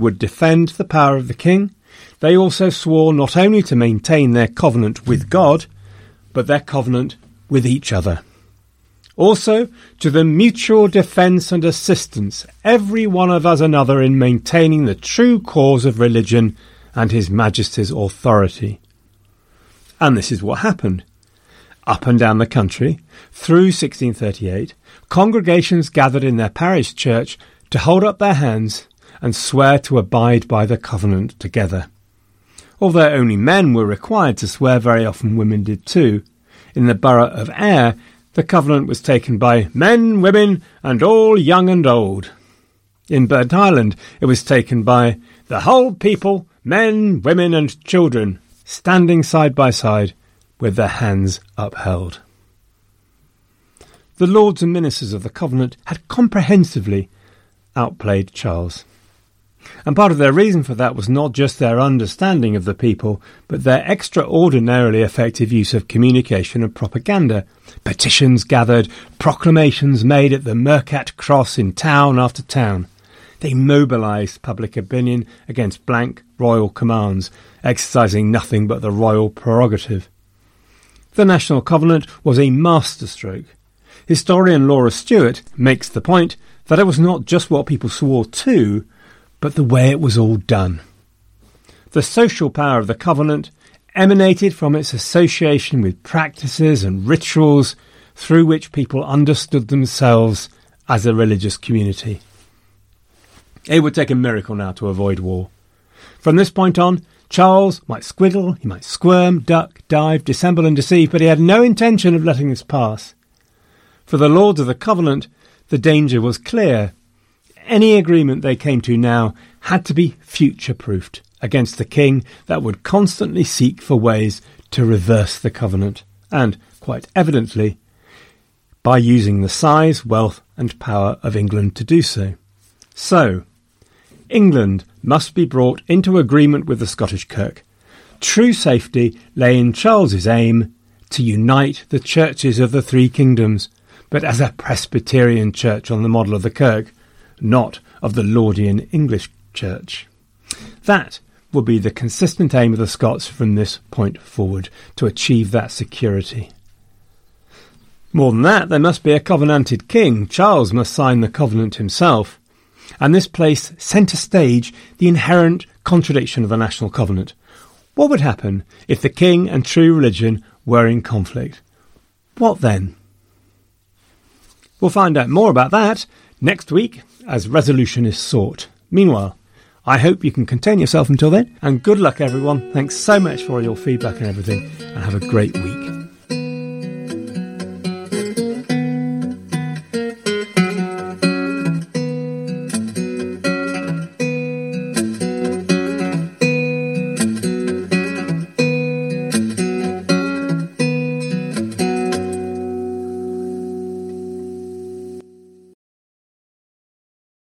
Would 0.00 0.18
defend 0.18 0.70
the 0.70 0.84
power 0.84 1.16
of 1.16 1.28
the 1.28 1.34
king. 1.34 1.74
They 2.20 2.36
also 2.36 2.70
swore 2.70 3.12
not 3.12 3.36
only 3.36 3.62
to 3.64 3.76
maintain 3.76 4.32
their 4.32 4.48
covenant 4.48 5.06
with 5.06 5.28
God, 5.28 5.66
but 6.32 6.46
their 6.46 6.60
covenant 6.60 7.16
with 7.50 7.66
each 7.66 7.92
other. 7.92 8.22
Also, 9.16 9.68
to 10.00 10.10
the 10.10 10.24
mutual 10.24 10.88
defence 10.88 11.52
and 11.52 11.64
assistance, 11.64 12.46
every 12.64 13.06
one 13.06 13.30
of 13.30 13.44
us 13.44 13.60
another 13.60 14.00
in 14.00 14.18
maintaining 14.18 14.86
the 14.86 14.94
true 14.94 15.38
cause 15.38 15.84
of 15.84 16.00
religion 16.00 16.56
and 16.94 17.12
His 17.12 17.28
Majesty's 17.28 17.90
authority. 17.90 18.80
And 20.00 20.16
this 20.16 20.32
is 20.32 20.42
what 20.42 20.60
happened. 20.60 21.04
Up 21.86 22.06
and 22.06 22.18
down 22.18 22.38
the 22.38 22.46
country, 22.46 23.00
through 23.32 23.66
1638, 23.66 24.74
congregations 25.08 25.90
gathered 25.90 26.24
in 26.24 26.36
their 26.36 26.48
parish 26.48 26.94
church 26.94 27.38
to 27.70 27.80
hold 27.80 28.04
up 28.04 28.18
their 28.18 28.34
hands 28.34 28.86
and 29.22 29.34
swear 29.34 29.78
to 29.78 29.96
abide 29.96 30.46
by 30.48 30.66
the 30.66 30.76
covenant 30.76 31.38
together. 31.40 31.86
Although 32.80 33.12
only 33.12 33.36
men 33.36 33.72
were 33.72 33.86
required 33.86 34.36
to 34.38 34.48
swear, 34.48 34.80
very 34.80 35.06
often 35.06 35.36
women 35.36 35.62
did 35.62 35.86
too. 35.86 36.24
In 36.74 36.86
the 36.86 36.94
borough 36.94 37.28
of 37.28 37.48
Ayr, 37.50 37.94
the 38.34 38.42
covenant 38.42 38.88
was 38.88 39.00
taken 39.00 39.38
by 39.38 39.68
men, 39.72 40.20
women, 40.20 40.62
and 40.82 41.02
all 41.02 41.38
young 41.38 41.70
and 41.70 41.86
old. 41.86 42.32
In 43.08 43.28
Burntisland, 43.28 43.94
it 44.20 44.26
was 44.26 44.42
taken 44.42 44.82
by 44.82 45.20
the 45.46 45.60
whole 45.60 45.94
people, 45.94 46.46
men, 46.64 47.22
women, 47.22 47.54
and 47.54 47.82
children, 47.84 48.40
standing 48.64 49.22
side 49.22 49.54
by 49.54 49.70
side 49.70 50.14
with 50.58 50.76
their 50.76 50.88
hands 50.88 51.40
upheld. 51.56 52.20
The 54.16 54.26
lords 54.26 54.62
and 54.62 54.72
ministers 54.72 55.12
of 55.12 55.22
the 55.22 55.30
covenant 55.30 55.76
had 55.86 56.08
comprehensively 56.08 57.08
outplayed 57.76 58.32
Charles. 58.32 58.84
And 59.84 59.96
part 59.96 60.12
of 60.12 60.18
their 60.18 60.32
reason 60.32 60.62
for 60.62 60.74
that 60.74 60.94
was 60.94 61.08
not 61.08 61.32
just 61.32 61.58
their 61.58 61.80
understanding 61.80 62.56
of 62.56 62.64
the 62.64 62.74
people, 62.74 63.20
but 63.48 63.64
their 63.64 63.84
extraordinarily 63.90 65.02
effective 65.02 65.52
use 65.52 65.74
of 65.74 65.88
communication 65.88 66.62
and 66.62 66.74
propaganda. 66.74 67.44
Petitions 67.84 68.44
gathered, 68.44 68.88
proclamations 69.18 70.04
made 70.04 70.32
at 70.32 70.44
the 70.44 70.54
Mercat 70.54 71.16
Cross 71.16 71.58
in 71.58 71.72
town 71.72 72.18
after 72.18 72.42
town. 72.42 72.86
They 73.40 73.54
mobilised 73.54 74.42
public 74.42 74.76
opinion 74.76 75.26
against 75.48 75.84
blank 75.84 76.22
royal 76.38 76.68
commands, 76.68 77.30
exercising 77.64 78.30
nothing 78.30 78.68
but 78.68 78.82
the 78.82 78.92
royal 78.92 79.30
prerogative. 79.30 80.08
The 81.14 81.24
National 81.24 81.60
Covenant 81.60 82.06
was 82.24 82.38
a 82.38 82.50
masterstroke. 82.50 83.46
Historian 84.06 84.66
Laura 84.66 84.90
Stewart 84.90 85.42
makes 85.56 85.88
the 85.88 86.00
point 86.00 86.36
that 86.66 86.78
it 86.78 86.86
was 86.86 86.98
not 86.98 87.24
just 87.24 87.50
what 87.50 87.66
people 87.66 87.88
swore 87.88 88.24
to, 88.24 88.84
but 89.42 89.56
the 89.56 89.64
way 89.64 89.90
it 89.90 90.00
was 90.00 90.16
all 90.16 90.36
done. 90.36 90.80
The 91.90 92.00
social 92.00 92.48
power 92.48 92.78
of 92.78 92.86
the 92.86 92.94
covenant 92.94 93.50
emanated 93.92 94.54
from 94.54 94.76
its 94.76 94.94
association 94.94 95.82
with 95.82 96.02
practices 96.04 96.84
and 96.84 97.06
rituals 97.06 97.74
through 98.14 98.46
which 98.46 98.70
people 98.70 99.04
understood 99.04 99.66
themselves 99.66 100.48
as 100.88 101.04
a 101.04 101.14
religious 101.14 101.56
community. 101.56 102.20
It 103.66 103.80
would 103.80 103.96
take 103.96 104.12
a 104.12 104.14
miracle 104.14 104.54
now 104.54 104.72
to 104.72 104.86
avoid 104.86 105.18
war. 105.18 105.50
From 106.20 106.36
this 106.36 106.50
point 106.50 106.78
on, 106.78 107.04
Charles 107.28 107.82
might 107.88 108.02
squiggle, 108.02 108.56
he 108.60 108.68
might 108.68 108.84
squirm, 108.84 109.40
duck, 109.40 109.80
dive, 109.88 110.24
dissemble, 110.24 110.66
and 110.66 110.76
deceive, 110.76 111.10
but 111.10 111.20
he 111.20 111.26
had 111.26 111.40
no 111.40 111.64
intention 111.64 112.14
of 112.14 112.24
letting 112.24 112.48
this 112.48 112.62
pass. 112.62 113.16
For 114.06 114.18
the 114.18 114.28
Lords 114.28 114.60
of 114.60 114.68
the 114.68 114.74
Covenant, 114.76 115.26
the 115.68 115.78
danger 115.78 116.20
was 116.20 116.38
clear 116.38 116.92
any 117.66 117.96
agreement 117.96 118.42
they 118.42 118.56
came 118.56 118.80
to 118.82 118.96
now 118.96 119.34
had 119.60 119.84
to 119.86 119.94
be 119.94 120.16
future 120.20 120.74
proofed 120.74 121.22
against 121.40 121.78
the 121.78 121.84
king 121.84 122.24
that 122.46 122.62
would 122.62 122.82
constantly 122.82 123.44
seek 123.44 123.80
for 123.82 123.98
ways 123.98 124.40
to 124.70 124.84
reverse 124.84 125.38
the 125.38 125.50
covenant, 125.50 126.04
and, 126.30 126.56
quite 126.80 127.06
evidently, 127.14 127.78
by 128.82 128.98
using 128.98 129.42
the 129.42 129.48
size, 129.48 130.04
wealth, 130.04 130.40
and 130.56 130.78
power 130.78 131.18
of 131.22 131.36
England 131.36 131.76
to 131.76 131.84
do 131.84 132.02
so. 132.02 132.34
So, 132.94 133.44
England 134.28 134.84
must 135.02 135.34
be 135.34 135.44
brought 135.44 135.82
into 135.86 136.18
agreement 136.18 136.66
with 136.66 136.78
the 136.78 136.86
Scottish 136.86 137.28
Kirk. 137.28 137.64
True 138.20 138.52
safety 138.52 139.18
lay 139.34 139.58
in 139.58 139.72
Charles's 139.72 140.26
aim 140.26 140.74
to 141.10 141.22
unite 141.22 141.84
the 141.90 142.00
churches 142.00 142.58
of 142.58 142.72
the 142.72 142.82
three 142.82 143.08
kingdoms, 143.08 143.68
but 144.10 144.24
as 144.24 144.40
a 144.40 144.54
Presbyterian 144.56 145.52
church 145.52 145.90
on 145.90 146.02
the 146.02 146.08
model 146.08 146.34
of 146.34 146.42
the 146.42 146.50
Kirk, 146.50 146.92
not 147.42 147.80
of 148.02 148.14
the 148.14 148.22
Laudian 148.22 148.88
English 148.92 149.30
Church. 149.52 150.06
That 150.84 151.20
will 151.52 151.62
be 151.62 151.78
the 151.78 151.90
consistent 151.90 152.54
aim 152.54 152.72
of 152.72 152.78
the 152.78 152.86
Scots 152.86 153.26
from 153.26 153.54
this 153.54 153.78
point 153.90 154.20
forward 154.20 154.68
to 154.96 155.06
achieve 155.06 155.50
that 155.50 155.70
security. 155.70 156.50
More 158.12 158.32
than 158.32 158.42
that, 158.42 158.68
there 158.68 158.78
must 158.78 159.02
be 159.02 159.12
a 159.12 159.20
covenanted 159.20 159.88
king. 159.88 160.26
Charles 160.26 160.72
must 160.72 160.92
sign 160.92 161.20
the 161.20 161.28
covenant 161.28 161.76
himself. 161.76 162.38
And 163.00 163.14
this 163.14 163.26
placed 163.26 163.80
centre 163.80 164.16
stage 164.16 164.72
the 164.98 165.08
inherent 165.08 165.66
contradiction 165.84 166.42
of 166.42 166.50
the 166.50 166.56
national 166.56 166.90
covenant. 166.90 167.32
What 167.94 168.10
would 168.10 168.20
happen 168.20 168.64
if 168.88 169.00
the 169.00 169.08
king 169.08 169.48
and 169.48 169.64
true 169.64 169.94
religion 169.94 170.44
were 170.66 170.86
in 170.86 171.02
conflict? 171.02 171.60
What 172.38 172.60
then? 172.60 172.96
We'll 174.80 174.90
find 174.90 175.16
out 175.16 175.28
more 175.28 175.50
about 175.50 175.70
that 175.70 176.06
next 176.40 176.72
week 176.72 177.02
as 177.26 177.48
resolution 177.48 178.06
is 178.06 178.18
sought. 178.18 178.68
Meanwhile, 178.90 179.36
I 179.84 179.98
hope 179.98 180.22
you 180.22 180.30
can 180.30 180.46
contain 180.46 180.78
yourself 180.78 181.10
until 181.10 181.30
then, 181.30 181.58
and 181.60 181.82
good 181.82 181.98
luck, 181.98 182.20
everyone. 182.20 182.72
Thanks 182.72 182.96
so 182.96 183.18
much 183.18 183.42
for 183.42 183.52
all 183.52 183.62
your 183.62 183.76
feedback 183.76 184.16
and 184.16 184.26
everything, 184.26 184.70
and 184.80 184.98
have 184.98 185.14
a 185.14 185.26
great 185.26 185.56
week. 185.56 185.81